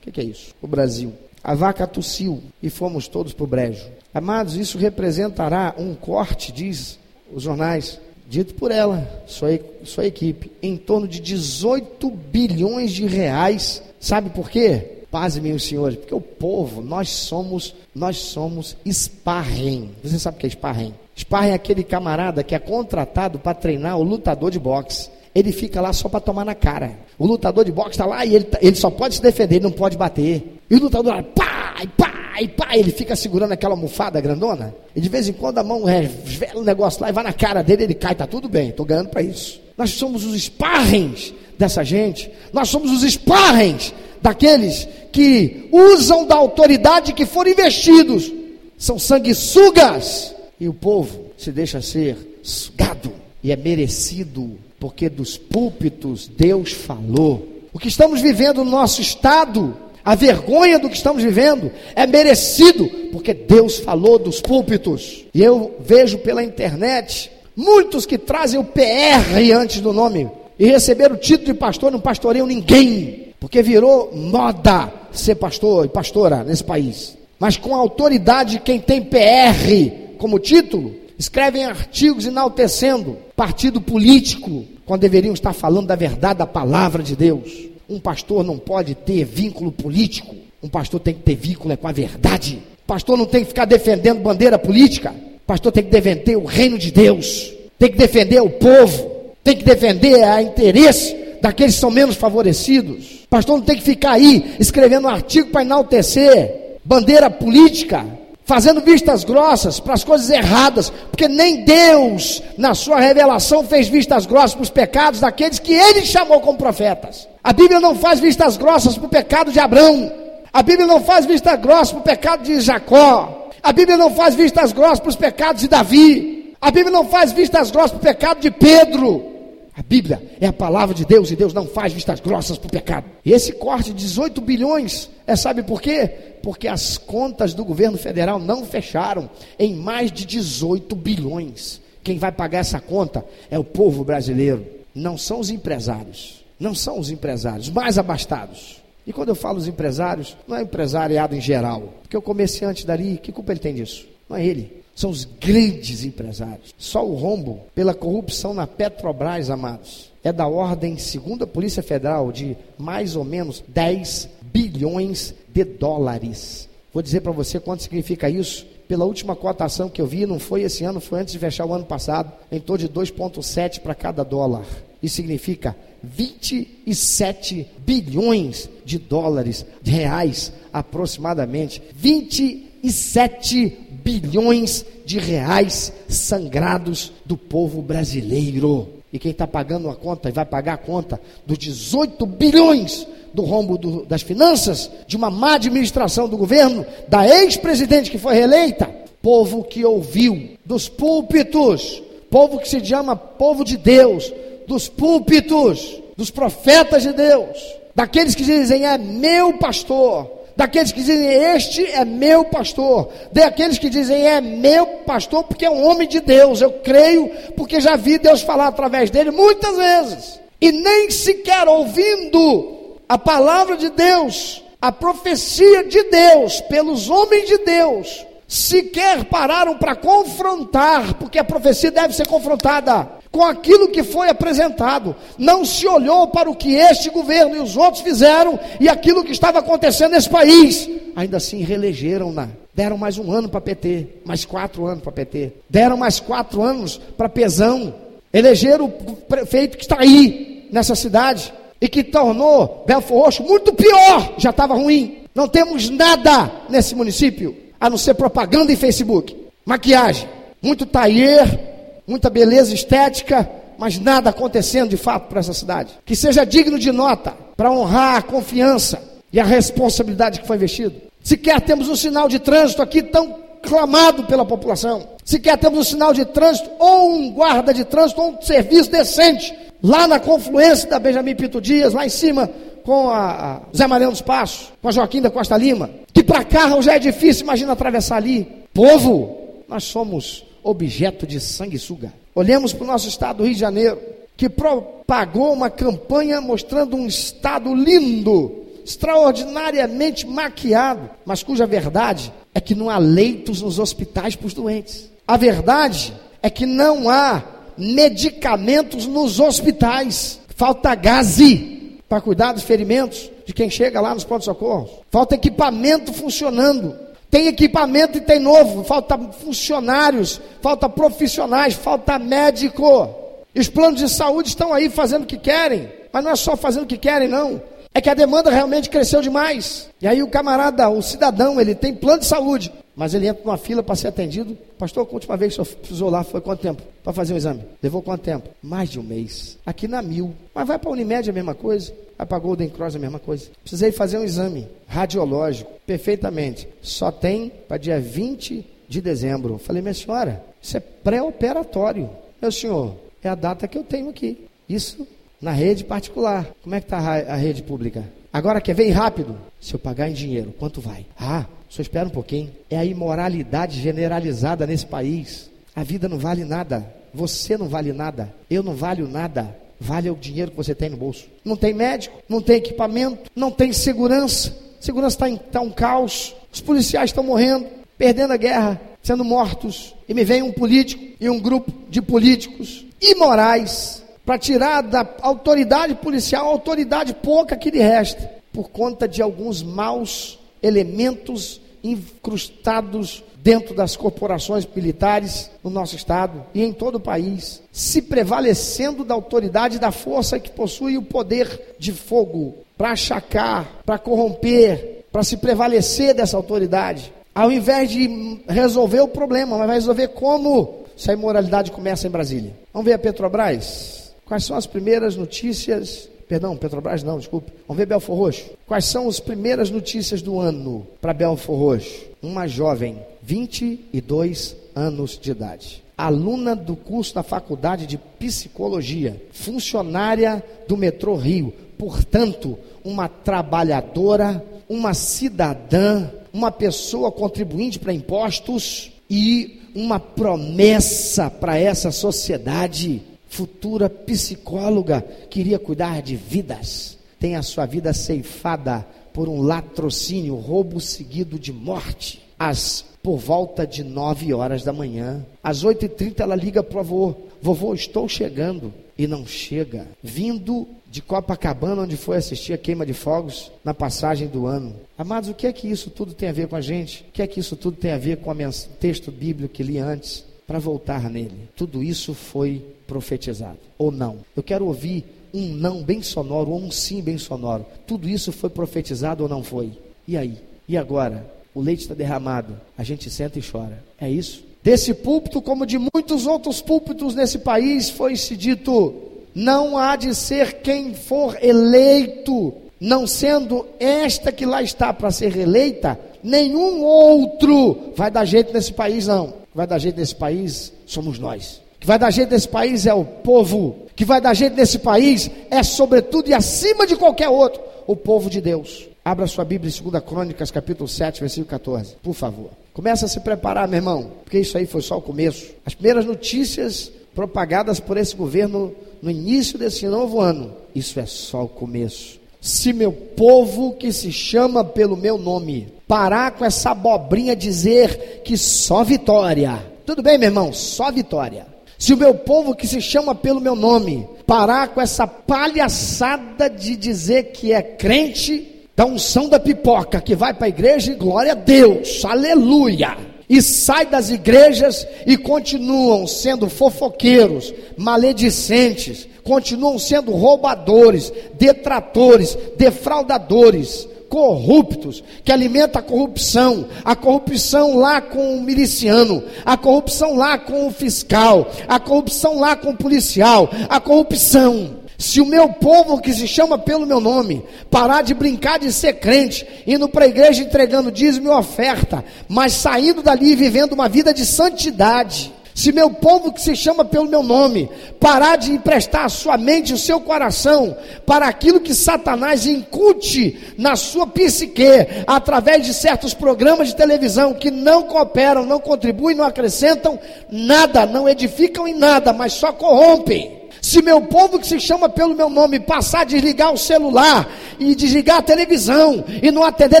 [0.00, 0.54] que, que é isso?
[0.60, 1.12] O Brasil.
[1.42, 3.86] A vaca tossiu e fomos todos para o brejo.
[4.14, 6.98] Amados, isso representará um corte, diz
[7.32, 13.82] os jornais, dito por ela, sua, sua equipe, em torno de 18 bilhões de reais.
[14.00, 15.02] Sabe por quê?
[15.10, 19.90] Paz, meus senhores, porque o povo, nós somos, nós somos sparring.
[20.02, 20.94] Você sabe o que é sparring?
[21.16, 25.08] Sparring é aquele camarada que é contratado para treinar o lutador de boxe.
[25.32, 26.92] Ele fica lá só para tomar na cara.
[27.18, 29.64] O lutador de boxe está lá e ele, tá, ele só pode se defender, ele
[29.64, 30.60] não pode bater.
[30.68, 34.74] E o lutador, pá, pá, e pá, ele fica segurando aquela almofada grandona.
[34.94, 37.62] E de vez em quando a mão revela o negócio lá e vai na cara
[37.62, 39.60] dele, ele cai, tá tudo bem, estou ganhando para isso.
[39.76, 42.30] Nós somos os esparrens dessa gente.
[42.52, 43.92] Nós somos os esparrens
[44.22, 48.32] daqueles que usam da autoridade que foram investidos.
[48.78, 50.34] São sanguessugas.
[50.58, 53.12] E o povo se deixa ser sugado.
[53.42, 57.48] E é merecido, porque dos púlpitos Deus falou.
[57.72, 62.86] O que estamos vivendo no nosso estado a vergonha do que estamos vivendo é merecido,
[63.10, 65.24] porque Deus falou dos púlpitos.
[65.32, 71.14] E eu vejo pela internet muitos que trazem o PR antes do nome e receberam
[71.14, 76.62] o título de pastor, não pastoreiam ninguém, porque virou moda ser pastor e pastora nesse
[76.62, 77.16] país.
[77.38, 85.00] Mas com a autoridade, quem tem PR como título, escrevem artigos enaltecendo partido político, quando
[85.00, 87.73] deveriam estar falando da verdade da palavra de Deus.
[87.88, 90.34] Um pastor não pode ter vínculo político.
[90.62, 92.62] Um pastor tem que ter vínculo com a verdade.
[92.86, 95.14] Pastor não tem que ficar defendendo bandeira política.
[95.46, 97.52] Pastor tem que defender o reino de Deus.
[97.78, 99.10] Tem que defender o povo.
[99.42, 103.26] Tem que defender a interesse daqueles que são menos favorecidos.
[103.28, 108.06] Pastor não tem que ficar aí escrevendo um artigo para enaltecer bandeira política
[108.44, 114.26] fazendo vistas grossas para as coisas erradas, porque nem Deus, na sua revelação, fez vistas
[114.26, 117.26] grossas para os pecados daqueles que ele chamou como profetas.
[117.44, 120.10] A Bíblia não faz vistas grossas para o pecado de Abraão.
[120.50, 123.50] A Bíblia não faz vistas grossas para o pecado de Jacó.
[123.62, 126.54] A Bíblia não faz vistas grossas para os pecados de Davi.
[126.58, 129.30] A Bíblia não faz vistas grossas para o pecado de Pedro.
[129.76, 132.70] A Bíblia é a palavra de Deus e Deus não faz vistas grossas para o
[132.70, 133.06] pecado.
[133.22, 136.08] E esse corte de 18 bilhões, é sabe por quê?
[136.42, 139.28] Porque as contas do governo federal não fecharam
[139.58, 141.78] em mais de 18 bilhões.
[142.02, 146.43] Quem vai pagar essa conta é o povo brasileiro, não são os empresários.
[146.64, 148.82] Não são os empresários mais abastados.
[149.06, 153.20] E quando eu falo os empresários, não é empresariado em geral, porque o comerciante dali,
[153.22, 154.06] que culpa ele tem disso?
[154.26, 154.82] Não é ele.
[154.94, 156.74] São os grandes empresários.
[156.78, 162.32] Só o rombo pela corrupção na Petrobras, amados, é da ordem, segundo a Polícia Federal,
[162.32, 166.66] de mais ou menos 10 bilhões de dólares.
[166.94, 168.66] Vou dizer para você quanto significa isso.
[168.88, 171.74] Pela última cotação que eu vi, não foi esse ano, foi antes de fechar o
[171.74, 174.64] ano passado, em torno de 2,7 para cada dólar.
[175.02, 181.82] Isso significa 27 bilhões de dólares, de reais aproximadamente.
[181.94, 188.88] 27 bilhões de reais sangrados do povo brasileiro.
[189.12, 193.42] E quem está pagando a conta e vai pagar a conta dos 18 bilhões do
[193.42, 198.88] rombo do, das finanças, de uma má administração do governo, da ex-presidente que foi reeleita,
[199.20, 204.32] povo que ouviu dos púlpitos, povo que se chama povo de Deus,
[204.66, 207.58] dos púlpitos, dos profetas de Deus,
[207.94, 213.90] daqueles que dizem é meu pastor, daqueles que dizem este é meu pastor, daqueles que
[213.90, 218.18] dizem é meu pastor porque é um homem de Deus, eu creio porque já vi
[218.18, 224.92] Deus falar através dele muitas vezes, e nem sequer ouvindo a palavra de Deus, a
[224.92, 232.14] profecia de Deus, pelos homens de Deus, sequer pararam para confrontar, porque a profecia deve
[232.14, 235.16] ser confrontada com aquilo que foi apresentado.
[235.36, 239.32] Não se olhou para o que este governo e os outros fizeram e aquilo que
[239.32, 240.88] estava acontecendo nesse país.
[241.16, 242.48] Ainda assim, reelegeram-na.
[242.72, 245.52] Deram mais um ano para PT, mais quatro anos para PT.
[245.68, 247.92] Deram mais quatro anos para Pesão.
[248.32, 254.34] Elegeram o prefeito que está aí, nessa cidade e que tornou Belfor Roxo muito pior,
[254.38, 255.24] já estava ruim.
[255.34, 260.28] Não temos nada nesse município, a não ser propaganda em Facebook, maquiagem,
[260.62, 261.73] muito taier,
[262.06, 265.92] muita beleza estética, mas nada acontecendo de fato para essa cidade.
[266.04, 270.94] Que seja digno de nota, para honrar a confiança e a responsabilidade que foi investido.
[271.22, 275.08] Sequer temos um sinal de trânsito aqui tão clamado pela população.
[275.24, 279.54] Sequer temos um sinal de trânsito, ou um guarda de trânsito, ou um serviço decente
[279.82, 282.50] lá na confluência da Benjamin Pinto Dias, lá em cima
[282.84, 286.82] com a, Zé Mariano dos Passos, com a Joaquim da Costa Lima, que para carro
[286.82, 288.46] já é difícil, imagina atravessar ali.
[288.74, 292.12] Povo, nós somos objeto de sanguessuga.
[292.34, 294.00] Olhemos para o nosso estado do Rio de Janeiro,
[294.36, 302.74] que propagou uma campanha mostrando um estado lindo, extraordinariamente maquiado, mas cuja verdade é que
[302.74, 305.10] não há leitos nos hospitais para os doentes.
[305.26, 307.42] A verdade é que não há
[307.76, 314.90] medicamentos nos hospitais, falta gaze para cuidar dos ferimentos de quem chega lá nos pontos-socorros,
[315.10, 317.03] falta equipamento funcionando.
[317.34, 323.12] Tem equipamento e tem novo, falta funcionários, falta profissionais, falta médico.
[323.52, 326.56] E os planos de saúde estão aí fazendo o que querem, mas não é só
[326.56, 327.60] fazendo o que querem, não.
[327.92, 329.90] É que a demanda realmente cresceu demais.
[330.00, 333.56] E aí o camarada, o cidadão, ele tem plano de saúde, mas ele entra numa
[333.56, 334.56] fila para ser atendido.
[334.78, 336.82] Pastor, a última vez que o senhor precisou lá foi quanto tempo?
[337.02, 337.64] Para fazer o exame?
[337.82, 338.48] Levou quanto tempo?
[338.62, 339.58] Mais de um mês.
[339.66, 340.34] Aqui na Mil.
[340.54, 341.92] Mas vai para a Unimed a mesma coisa.
[342.16, 343.50] Vai para a Golden Cross a mesma coisa.
[343.62, 345.70] Precisei fazer um exame radiológico.
[345.86, 346.68] Perfeitamente.
[346.80, 349.58] Só tem para dia 20 de dezembro.
[349.58, 352.08] Falei, minha senhora, isso é pré-operatório.
[352.40, 354.46] Meu senhor, é a data que eu tenho aqui.
[354.68, 355.06] Isso
[355.40, 356.48] na rede particular.
[356.62, 358.04] Como é que está a rede pública?
[358.32, 359.36] Agora quer ver rápido?
[359.60, 361.06] Se eu pagar em dinheiro, quanto vai?
[361.18, 362.52] Ah, só espera um pouquinho.
[362.70, 365.50] É a imoralidade generalizada nesse país.
[365.74, 366.86] A vida não vale nada.
[367.12, 368.32] Você não vale nada.
[368.48, 369.56] Eu não valho nada.
[369.80, 371.26] Vale o dinheiro que você tem no bolso.
[371.44, 374.56] Não tem médico, não tem equipamento, não tem segurança.
[374.78, 376.36] Segurança está tá um caos.
[376.52, 377.66] Os policiais estão morrendo,
[377.98, 379.96] perdendo a guerra, sendo mortos.
[380.08, 385.96] E me vem um político e um grupo de políticos imorais para tirar da autoridade
[385.96, 393.74] policial a autoridade pouca que lhe resta, por conta de alguns maus elementos incrustados dentro
[393.74, 399.76] das corporações militares no nosso estado e em todo o país, se prevalecendo da autoridade
[399.76, 405.36] e da força que possui o poder de fogo para achacar, para corromper, para se
[405.36, 407.12] prevalecer dessa autoridade.
[407.34, 412.10] Ao invés de resolver o problema, mas vai resolver como se a imoralidade começa em
[412.10, 412.54] Brasília.
[412.72, 414.14] Vamos ver a Petrobras?
[414.24, 417.52] Quais são as primeiras notícias Perdão, Petrobras não, desculpe.
[417.68, 418.50] Vamos ver Belfor Roxo.
[418.66, 422.06] Quais são as primeiras notícias do ano para Belfor Roxo?
[422.22, 425.84] Uma jovem, 22 anos de idade.
[425.96, 434.92] Aluna do curso da Faculdade de Psicologia, funcionária do metrô Rio, portanto, uma trabalhadora, uma
[434.92, 443.02] cidadã, uma pessoa contribuinte para impostos e uma promessa para essa sociedade
[443.34, 450.80] futura psicóloga, queria cuidar de vidas, tem a sua vida ceifada por um latrocínio, roubo
[450.80, 452.22] seguido de morte.
[452.38, 457.14] Às por volta de 9 horas da manhã, às 8h30 ela liga para o avô:
[457.42, 458.72] Vovô, estou chegando.
[458.96, 459.88] E não chega.
[460.00, 464.76] Vindo de Copacabana, onde foi assistir a queima de fogos na passagem do ano.
[464.96, 467.04] Amados, o que é que isso tudo tem a ver com a gente?
[467.08, 469.78] O que é que isso tudo tem a ver com o texto bíblico que li
[469.78, 470.24] antes?
[470.46, 471.48] Para voltar nele.
[471.56, 474.18] Tudo isso foi profetizado ou não.
[474.36, 477.66] Eu quero ouvir um não bem sonoro ou um sim bem sonoro.
[477.86, 479.72] Tudo isso foi profetizado ou não foi?
[480.06, 480.38] E aí?
[480.68, 481.32] E agora?
[481.54, 482.60] O leite está derramado.
[482.76, 483.82] A gente senta e chora.
[484.00, 484.44] É isso?
[484.62, 488.94] Desse púlpito, como de muitos outros púlpitos nesse país, foi-se dito:
[489.34, 495.36] Não há de ser quem for eleito, não sendo esta que lá está para ser
[495.36, 499.43] eleita, nenhum outro vai dar jeito nesse país, não.
[499.54, 501.60] Vai dar jeito nesse país somos nós.
[501.78, 503.86] Que vai dar jeito nesse país é o povo.
[503.94, 508.28] Que vai dar jeito nesse país é, sobretudo e acima de qualquer outro, o povo
[508.28, 508.88] de Deus.
[509.04, 512.50] Abra sua Bíblia em 2 Crônicas, capítulo 7, versículo 14, por favor.
[512.72, 515.52] Começa a se preparar, meu irmão, porque isso aí foi só o começo.
[515.64, 521.44] As primeiras notícias propagadas por esse governo no início desse novo ano, isso é só
[521.44, 522.18] o começo.
[522.40, 528.36] Se meu povo que se chama pelo meu nome parar com essa abobrinha dizer que
[528.36, 531.46] só vitória, tudo bem, meu irmão, só vitória.
[531.78, 536.76] Se o meu povo que se chama pelo meu nome parar com essa palhaçada de
[536.76, 541.32] dizer que é crente, da unção da pipoca que vai para a igreja e glória
[541.32, 542.96] a Deus, aleluia.
[543.28, 555.02] E sai das igrejas e continuam sendo fofoqueiros, maledicentes, continuam sendo roubadores, detratores, defraudadores, corruptos,
[555.24, 560.70] que alimenta a corrupção, a corrupção lá com o miliciano, a corrupção lá com o
[560.70, 564.76] fiscal, a corrupção lá com o policial, a corrupção.
[564.96, 569.00] Se o meu povo que se chama pelo meu nome parar de brincar de ser
[569.00, 574.14] crente, indo para a igreja entregando dízimo e oferta, mas saindo dali vivendo uma vida
[574.14, 579.08] de santidade, se meu povo que se chama pelo meu nome parar de emprestar a
[579.08, 580.76] sua mente e o seu coração
[581.06, 584.66] para aquilo que Satanás incute na sua psique,
[585.06, 589.98] através de certos programas de televisão que não cooperam, não contribuem, não acrescentam
[590.28, 593.43] nada, não edificam em nada, mas só corrompem.
[593.64, 597.26] Se meu povo que se chama pelo meu nome passar a desligar o celular
[597.58, 599.80] e desligar a televisão e não atender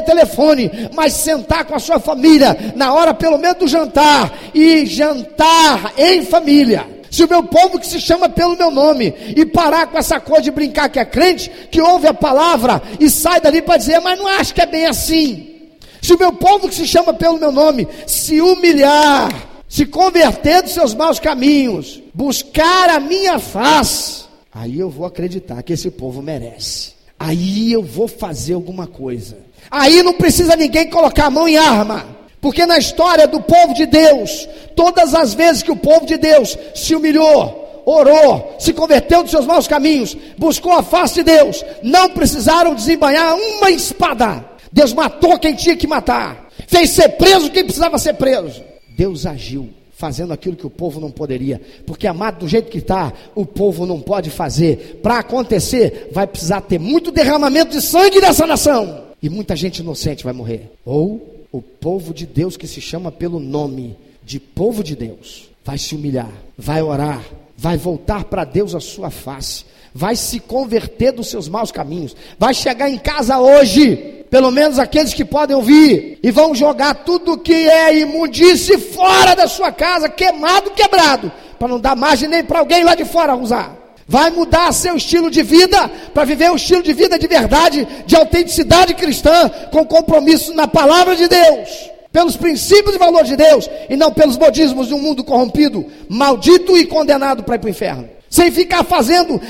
[0.00, 5.92] telefone, mas sentar com a sua família na hora pelo menos do jantar e jantar
[5.98, 6.86] em família.
[7.10, 10.44] Se o meu povo que se chama pelo meu nome e parar com essa coisa
[10.44, 14.18] de brincar que é crente, que ouve a palavra e sai dali para dizer, mas
[14.18, 15.68] não acho que é bem assim.
[16.00, 20.70] Se o meu povo que se chama pelo meu nome se humilhar, se converter dos
[20.70, 24.22] seus maus caminhos, buscar a minha face,
[24.54, 26.92] aí eu vou acreditar que esse povo merece.
[27.18, 29.36] Aí eu vou fazer alguma coisa.
[29.68, 32.06] Aí não precisa ninguém colocar a mão em arma.
[32.40, 36.56] Porque na história do povo de Deus, todas as vezes que o povo de Deus
[36.72, 42.10] se humilhou, orou, se converteu dos seus maus caminhos, buscou a face de Deus, não
[42.10, 44.44] precisaram desembanhar uma espada.
[44.70, 48.73] Deus matou quem tinha que matar, fez ser preso quem precisava ser preso.
[48.96, 53.12] Deus agiu, fazendo aquilo que o povo não poderia, porque amado, do jeito que está,
[53.34, 55.00] o povo não pode fazer.
[55.02, 60.24] Para acontecer, vai precisar ter muito derramamento de sangue nessa nação, e muita gente inocente
[60.24, 60.70] vai morrer.
[60.84, 65.78] Ou o povo de Deus que se chama pelo nome de povo de Deus vai
[65.78, 67.24] se humilhar, vai orar,
[67.56, 69.64] vai voltar para Deus a sua face,
[69.94, 75.14] vai se converter dos seus maus caminhos, vai chegar em casa hoje pelo menos aqueles
[75.14, 80.72] que podem ouvir, e vão jogar tudo que é imundície fora da sua casa, queimado,
[80.72, 83.76] quebrado, para não dar margem nem para alguém lá de fora usar.
[84.08, 88.16] Vai mudar seu estilo de vida para viver um estilo de vida de verdade, de
[88.16, 91.68] autenticidade cristã, com compromisso na palavra de Deus,
[92.10, 96.76] pelos princípios e valores de Deus, e não pelos modismos de um mundo corrompido, maldito
[96.76, 98.08] e condenado para ir para o inferno.
[98.28, 99.40] Sem ficar fazendo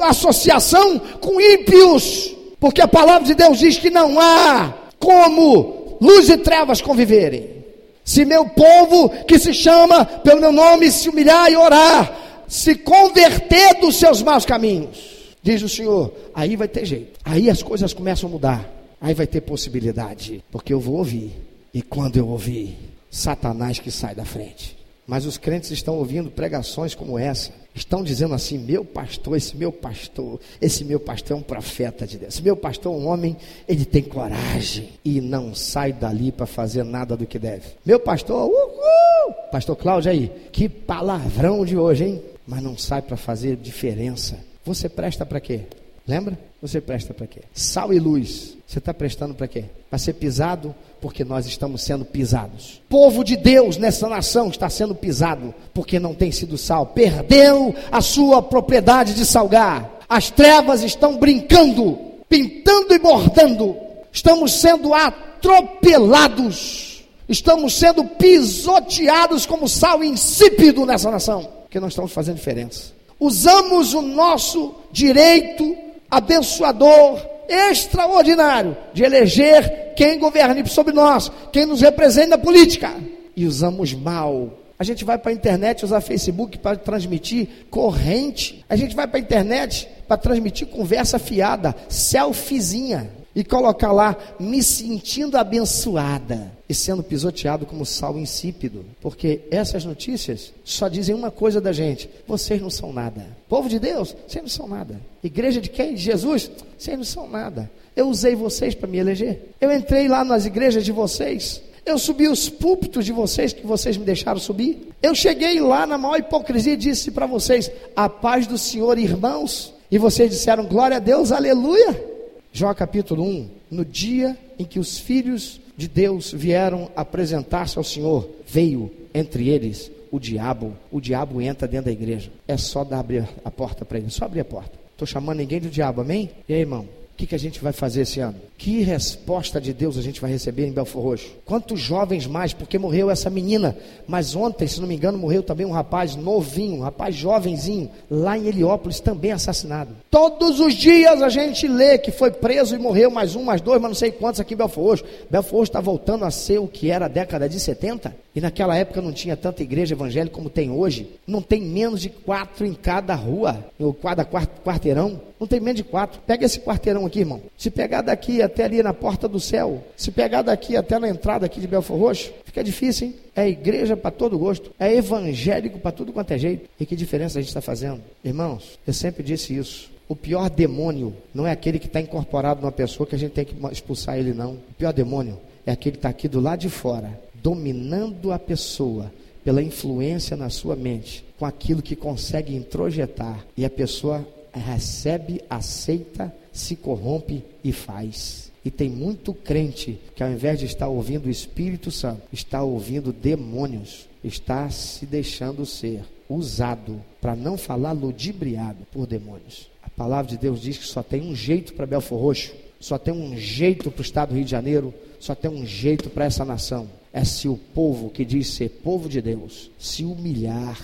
[0.00, 6.36] associação com ímpios porque a palavra de Deus diz que não há como luz e
[6.36, 7.64] trevas conviverem.
[8.04, 13.80] Se meu povo, que se chama pelo meu nome, se humilhar e orar, se converter
[13.80, 17.18] dos seus maus caminhos, diz o Senhor, aí vai ter jeito.
[17.24, 18.76] Aí as coisas começam a mudar.
[19.00, 21.32] Aí vai ter possibilidade, porque eu vou ouvir.
[21.74, 22.76] E quando eu ouvir,
[23.10, 24.76] Satanás que sai da frente.
[25.06, 29.70] Mas os crentes estão ouvindo pregações como essa, estão dizendo assim: meu pastor, esse meu
[29.70, 33.36] pastor, esse meu pastor é um profeta de Deus, esse meu pastor é um homem,
[33.68, 37.66] ele tem coragem e não sai dali para fazer nada do que deve.
[37.84, 39.34] Meu pastor, uhul!
[39.52, 42.22] Pastor Cláudio aí, que palavrão de hoje, hein?
[42.46, 44.38] Mas não sai para fazer diferença.
[44.64, 45.62] Você presta para quê?
[46.06, 46.38] Lembra?
[46.62, 47.40] Você presta para quê?
[47.52, 48.56] Sal e luz.
[48.66, 49.64] Você está prestando para quê?
[49.90, 52.80] Para ser pisado, porque nós estamos sendo pisados.
[52.88, 56.86] Povo de Deus nessa nação está sendo pisado, porque não tem sido sal.
[56.86, 59.98] Perdeu a sua propriedade de salgar.
[60.08, 61.98] As trevas estão brincando,
[62.28, 63.76] pintando e bordando.
[64.12, 67.04] Estamos sendo atropelados.
[67.28, 72.94] Estamos sendo pisoteados como sal insípido nessa nação, porque não estamos fazendo diferença.
[73.18, 82.36] Usamos o nosso direito abençoador, extraordinário de eleger quem governe sobre nós, quem nos representa
[82.36, 82.92] na política.
[83.34, 88.62] E usamos mal A gente vai para a internet usar Facebook para transmitir corrente.
[88.68, 94.62] A gente vai para a internet para transmitir conversa fiada, selfiezinha e colocar lá me
[94.62, 101.60] sentindo abençoada e sendo pisoteado como sal insípido, porque essas notícias só dizem uma coisa
[101.60, 103.26] da gente: vocês não são nada.
[103.48, 105.00] Povo de Deus, vocês não são nada.
[105.22, 105.94] Igreja de quem?
[105.94, 106.50] De Jesus?
[106.76, 107.70] Vocês não são nada.
[107.94, 109.40] Eu usei vocês para me eleger.
[109.60, 111.62] Eu entrei lá nas igrejas de vocês.
[111.84, 114.88] Eu subi os púlpitos de vocês que vocês me deixaram subir.
[115.00, 119.72] Eu cheguei lá na maior hipocrisia e disse para vocês: a paz do Senhor, irmãos.
[119.88, 122.16] E vocês disseram glória a Deus, aleluia.
[122.52, 128.28] Jó capítulo 1, no dia em que os filhos de Deus vieram apresentar-se ao Senhor,
[128.46, 130.74] veio entre eles o diabo.
[130.90, 132.30] O diabo entra dentro da igreja.
[132.46, 134.78] É só dar abrir a porta para ele, só abrir a porta.
[134.92, 136.30] Estou chamando ninguém de diabo, amém?
[136.48, 136.86] E aí, irmão?
[137.16, 138.34] O que, que a gente vai fazer esse ano?
[138.58, 141.32] Que resposta de Deus a gente vai receber em Belfor Roxo?
[141.46, 142.52] Quantos jovens mais?
[142.52, 143.74] Porque morreu essa menina,
[144.06, 148.36] mas ontem, se não me engano, morreu também um rapaz novinho, um rapaz jovenzinho, lá
[148.36, 149.96] em Heliópolis, também assassinado.
[150.10, 153.80] Todos os dias a gente lê que foi preso e morreu mais um, mais dois,
[153.80, 155.04] mas não sei quantos aqui em Belfor Roxo.
[155.30, 158.76] Belfor Roxo está voltando a ser o que era a década de 70, e naquela
[158.76, 161.08] época não tinha tanta igreja evangélica como tem hoje.
[161.26, 165.18] Não tem menos de quatro em cada rua, ou cada quarteirão.
[165.38, 166.20] Não tem menos de quatro.
[166.26, 167.42] Pega esse quarteirão aqui, irmão.
[167.56, 171.46] Se pegar daqui até ali na porta do céu, se pegar daqui até na entrada
[171.46, 173.14] aqui de Belfor Roxo, fica difícil, hein?
[173.34, 176.68] É igreja para todo gosto, é evangélico para tudo quanto é jeito.
[176.80, 178.00] E que diferença a gente está fazendo?
[178.24, 179.90] Irmãos, eu sempre disse isso.
[180.08, 183.44] O pior demônio não é aquele que está incorporado numa pessoa que a gente tem
[183.44, 184.52] que expulsar ele, não.
[184.52, 189.12] O pior demônio é aquele que está aqui do lado de fora, dominando a pessoa
[189.44, 194.26] pela influência na sua mente, com aquilo que consegue introjetar, e a pessoa
[194.58, 198.50] recebe, aceita, se corrompe e faz.
[198.64, 203.12] E tem muito crente que ao invés de estar ouvindo o Espírito Santo, está ouvindo
[203.12, 209.70] demônios, está se deixando ser usado para não falar ludibriado por demônios.
[209.82, 213.14] A palavra de Deus diz que só tem um jeito para Belfor Roxo, só tem
[213.14, 216.44] um jeito para o estado do Rio de Janeiro, só tem um jeito para essa
[216.44, 216.88] nação.
[217.12, 220.78] É se o povo que diz ser povo de Deus se humilhar.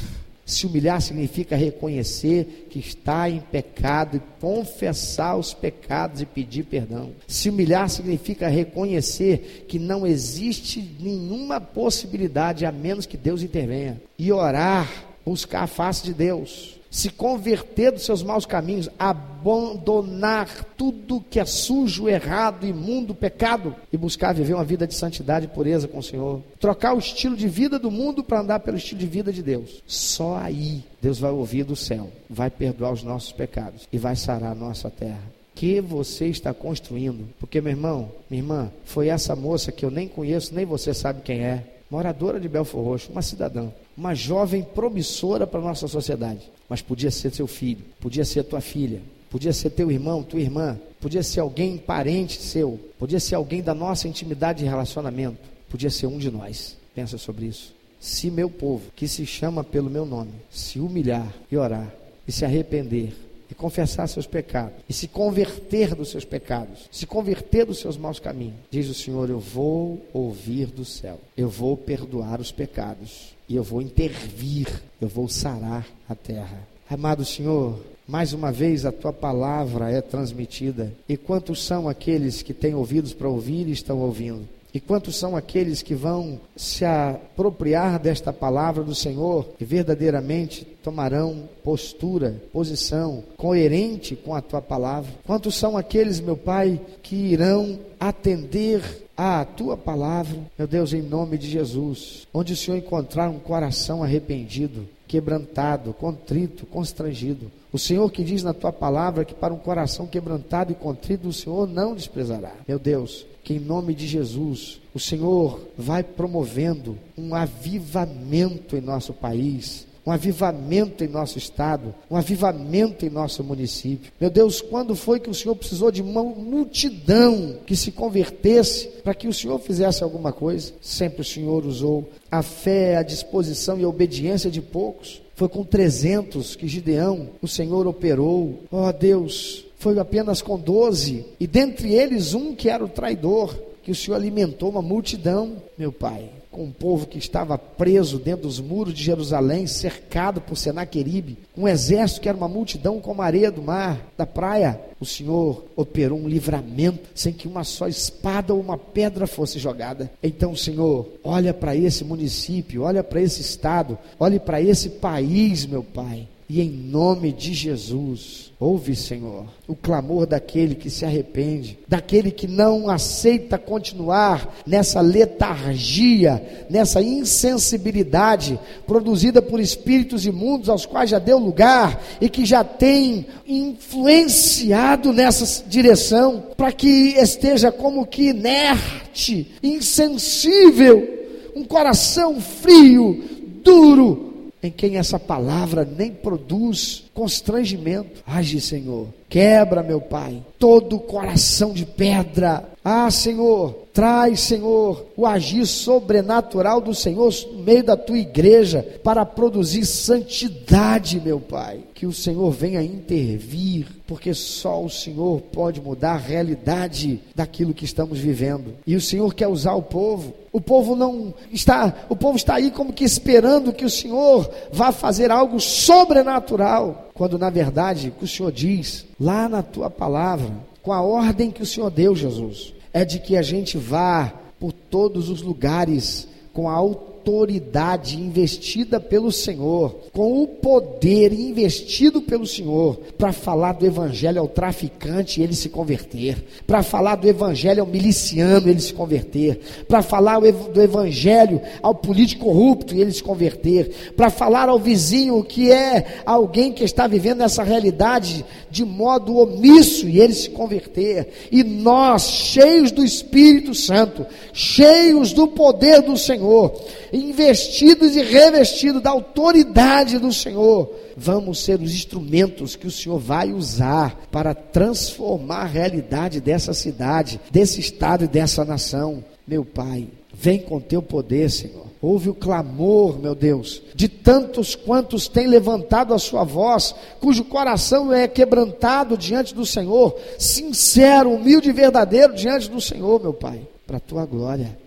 [0.45, 7.12] Se humilhar significa reconhecer que está em pecado e confessar os pecados e pedir perdão.
[7.26, 14.03] Se humilhar significa reconhecer que não existe nenhuma possibilidade a menos que Deus intervenha.
[14.18, 14.90] E orar,
[15.24, 21.45] buscar a face de Deus se converter dos seus maus caminhos, abandonar tudo que é
[21.47, 26.03] sujo, errado, imundo, pecado e buscar viver uma vida de santidade e pureza com o
[26.03, 26.43] Senhor.
[26.61, 29.82] Trocar o estilo de vida do mundo para andar pelo estilo de vida de Deus.
[29.86, 34.53] Só aí Deus vai ouvir do céu, vai perdoar os nossos pecados e vai sarar
[34.53, 37.28] a nossa terra que você está construindo.
[37.38, 41.22] Porque, meu irmão, minha irmã, foi essa moça que eu nem conheço, nem você sabe
[41.22, 46.51] quem é, moradora de Belfor Roxo, uma cidadã, uma jovem promissora para a nossa sociedade
[46.72, 50.80] mas podia ser seu filho, podia ser tua filha, podia ser teu irmão, tua irmã,
[51.03, 55.36] podia ser alguém parente seu, podia ser alguém da nossa intimidade e relacionamento,
[55.68, 56.78] podia ser um de nós.
[56.95, 57.74] Pensa sobre isso.
[58.01, 61.93] Se meu povo, que se chama pelo meu nome, se humilhar e orar
[62.26, 63.12] e se arrepender
[63.53, 68.18] e confessar seus pecados e se converter dos seus pecados, se converter dos seus maus
[68.18, 73.55] caminhos, diz o Senhor: Eu vou ouvir do céu, eu vou perdoar os pecados e
[73.55, 74.66] eu vou intervir,
[74.98, 76.66] eu vou sarar a terra.
[76.88, 77.78] Amado Senhor,
[78.09, 80.90] mais uma vez a tua palavra é transmitida.
[81.07, 84.48] E quantos são aqueles que têm ouvidos para ouvir e estão ouvindo?
[84.75, 91.49] E quantos são aqueles que vão se apropriar desta palavra do Senhor e verdadeiramente tomarão
[91.62, 95.12] postura, posição coerente com a tua palavra?
[95.27, 98.83] Quantos são aqueles, meu Pai, que irão atender
[99.16, 104.03] à tua palavra, meu Deus, em nome de Jesus, onde o Senhor encontrar um coração
[104.03, 107.51] arrependido, quebrantado, contrito, constrangido.
[107.70, 111.33] O Senhor que diz na tua palavra que para um coração quebrantado e contrito o
[111.33, 112.53] Senhor não desprezará.
[112.66, 119.12] Meu Deus, que em nome de Jesus o Senhor vai promovendo um avivamento em nosso
[119.12, 124.12] país, um avivamento em nosso estado, um avivamento em nosso município.
[124.20, 129.14] Meu Deus, quando foi que o Senhor precisou de uma multidão que se convertesse para
[129.14, 130.72] que o Senhor fizesse alguma coisa?
[130.80, 135.22] Sempre o Senhor usou a fé, a disposição e a obediência de poucos.
[135.43, 138.61] Foi com 300 que Gideão, o Senhor operou.
[138.70, 143.53] Ó oh, Deus, foi apenas com 12, e dentre eles um que era o traidor.
[143.82, 148.42] que o Senhor alimentou uma multidão, meu Pai, com um povo que estava preso dentro
[148.42, 153.24] dos muros de Jerusalém, cercado por Senaqueribe, um exército que era uma multidão como a
[153.24, 154.78] areia do mar, da praia.
[155.00, 160.12] O Senhor operou um livramento sem que uma só espada ou uma pedra fosse jogada.
[160.22, 165.82] Então, Senhor, olha para esse município, olha para esse estado, olhe para esse país, meu
[165.82, 166.28] Pai.
[166.55, 172.46] E em nome de Jesus, ouve, Senhor, o clamor daquele que se arrepende, daquele que
[172.46, 181.38] não aceita continuar nessa letargia, nessa insensibilidade produzida por espíritos imundos aos quais já deu
[181.38, 191.09] lugar e que já tem influenciado nessa direção, para que esteja como que inerte, insensível,
[191.57, 193.24] um coração frio,
[193.64, 194.32] duro,
[194.63, 198.23] em quem essa palavra nem produz constrangimento.
[198.27, 199.09] Age, Senhor.
[199.29, 202.69] Quebra, meu Pai, todo coração de pedra.
[202.85, 209.25] Ah, Senhor, traz, Senhor, o agir sobrenatural do Senhor no meio da tua igreja para
[209.25, 211.81] produzir santidade, meu Pai.
[211.95, 217.85] Que o Senhor venha intervir, porque só o Senhor pode mudar a realidade daquilo que
[217.85, 218.75] estamos vivendo.
[218.87, 220.35] E o Senhor quer usar o povo.
[220.53, 224.93] O povo não está, o povo está aí como que esperando que o Senhor vá
[224.93, 230.51] fazer algo sobrenatural quando na verdade o, Senhor diz lá na tua palavra,
[230.83, 234.73] com a ordem que o Senhor deu, Jesus, é de que a gente vá por
[234.73, 242.45] todos os lugares com a autoridade autoridade investida pelo Senhor, com o poder investido pelo
[242.45, 247.83] Senhor, para falar do Evangelho ao traficante e ele se converter, para falar do Evangelho
[247.83, 253.12] ao miliciano e ele se converter, para falar do Evangelho ao político corrupto e ele
[253.12, 258.85] se converter, para falar ao vizinho que é alguém que está vivendo essa realidade de
[258.85, 266.03] modo omisso e ele se converter, e nós, cheios do Espírito Santo, cheios do poder
[266.03, 266.75] do Senhor,
[267.13, 273.53] investidos e revestidos da autoridade do Senhor, vamos ser os instrumentos que o Senhor vai
[273.53, 279.23] usar para transformar a realidade dessa cidade, desse estado e dessa nação.
[279.47, 281.87] Meu Pai, vem com teu poder, Senhor.
[282.01, 288.13] Ouve o clamor, meu Deus, de tantos quantos têm levantado a sua voz, cujo coração
[288.13, 293.99] é quebrantado diante do Senhor, sincero, humilde e verdadeiro diante do Senhor, meu Pai, para
[293.99, 294.82] a tua glória.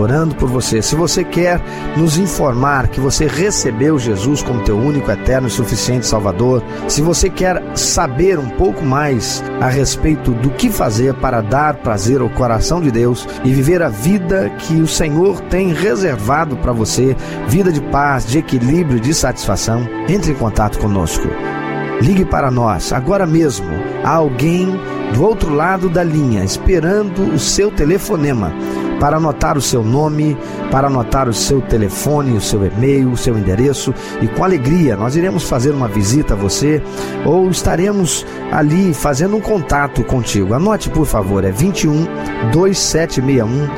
[0.00, 0.82] orando por você.
[0.82, 1.60] Se você quer
[1.96, 7.28] nos informar que você recebeu Jesus como teu único, eterno e suficiente Salvador, se você
[7.28, 12.80] quer saber um pouco mais a respeito do que fazer para dar prazer ao coração
[12.80, 17.16] de Deus e viver a vida que o Senhor tem reservado para você,
[17.48, 21.28] vida de paz, de equilíbrio, de satisfação, entre em contato conosco.
[22.00, 23.68] Ligue para nós agora mesmo.
[24.02, 24.66] Há alguém
[25.12, 28.52] do outro lado da linha esperando o seu telefonema
[29.00, 30.36] para anotar o seu nome,
[30.70, 35.16] para anotar o seu telefone, o seu e-mail, o seu endereço e com alegria nós
[35.16, 36.82] iremos fazer uma visita a você
[37.24, 40.54] ou estaremos ali fazendo um contato contigo.
[40.54, 42.04] Anote, por favor, é 21
[42.52, 43.68] 2761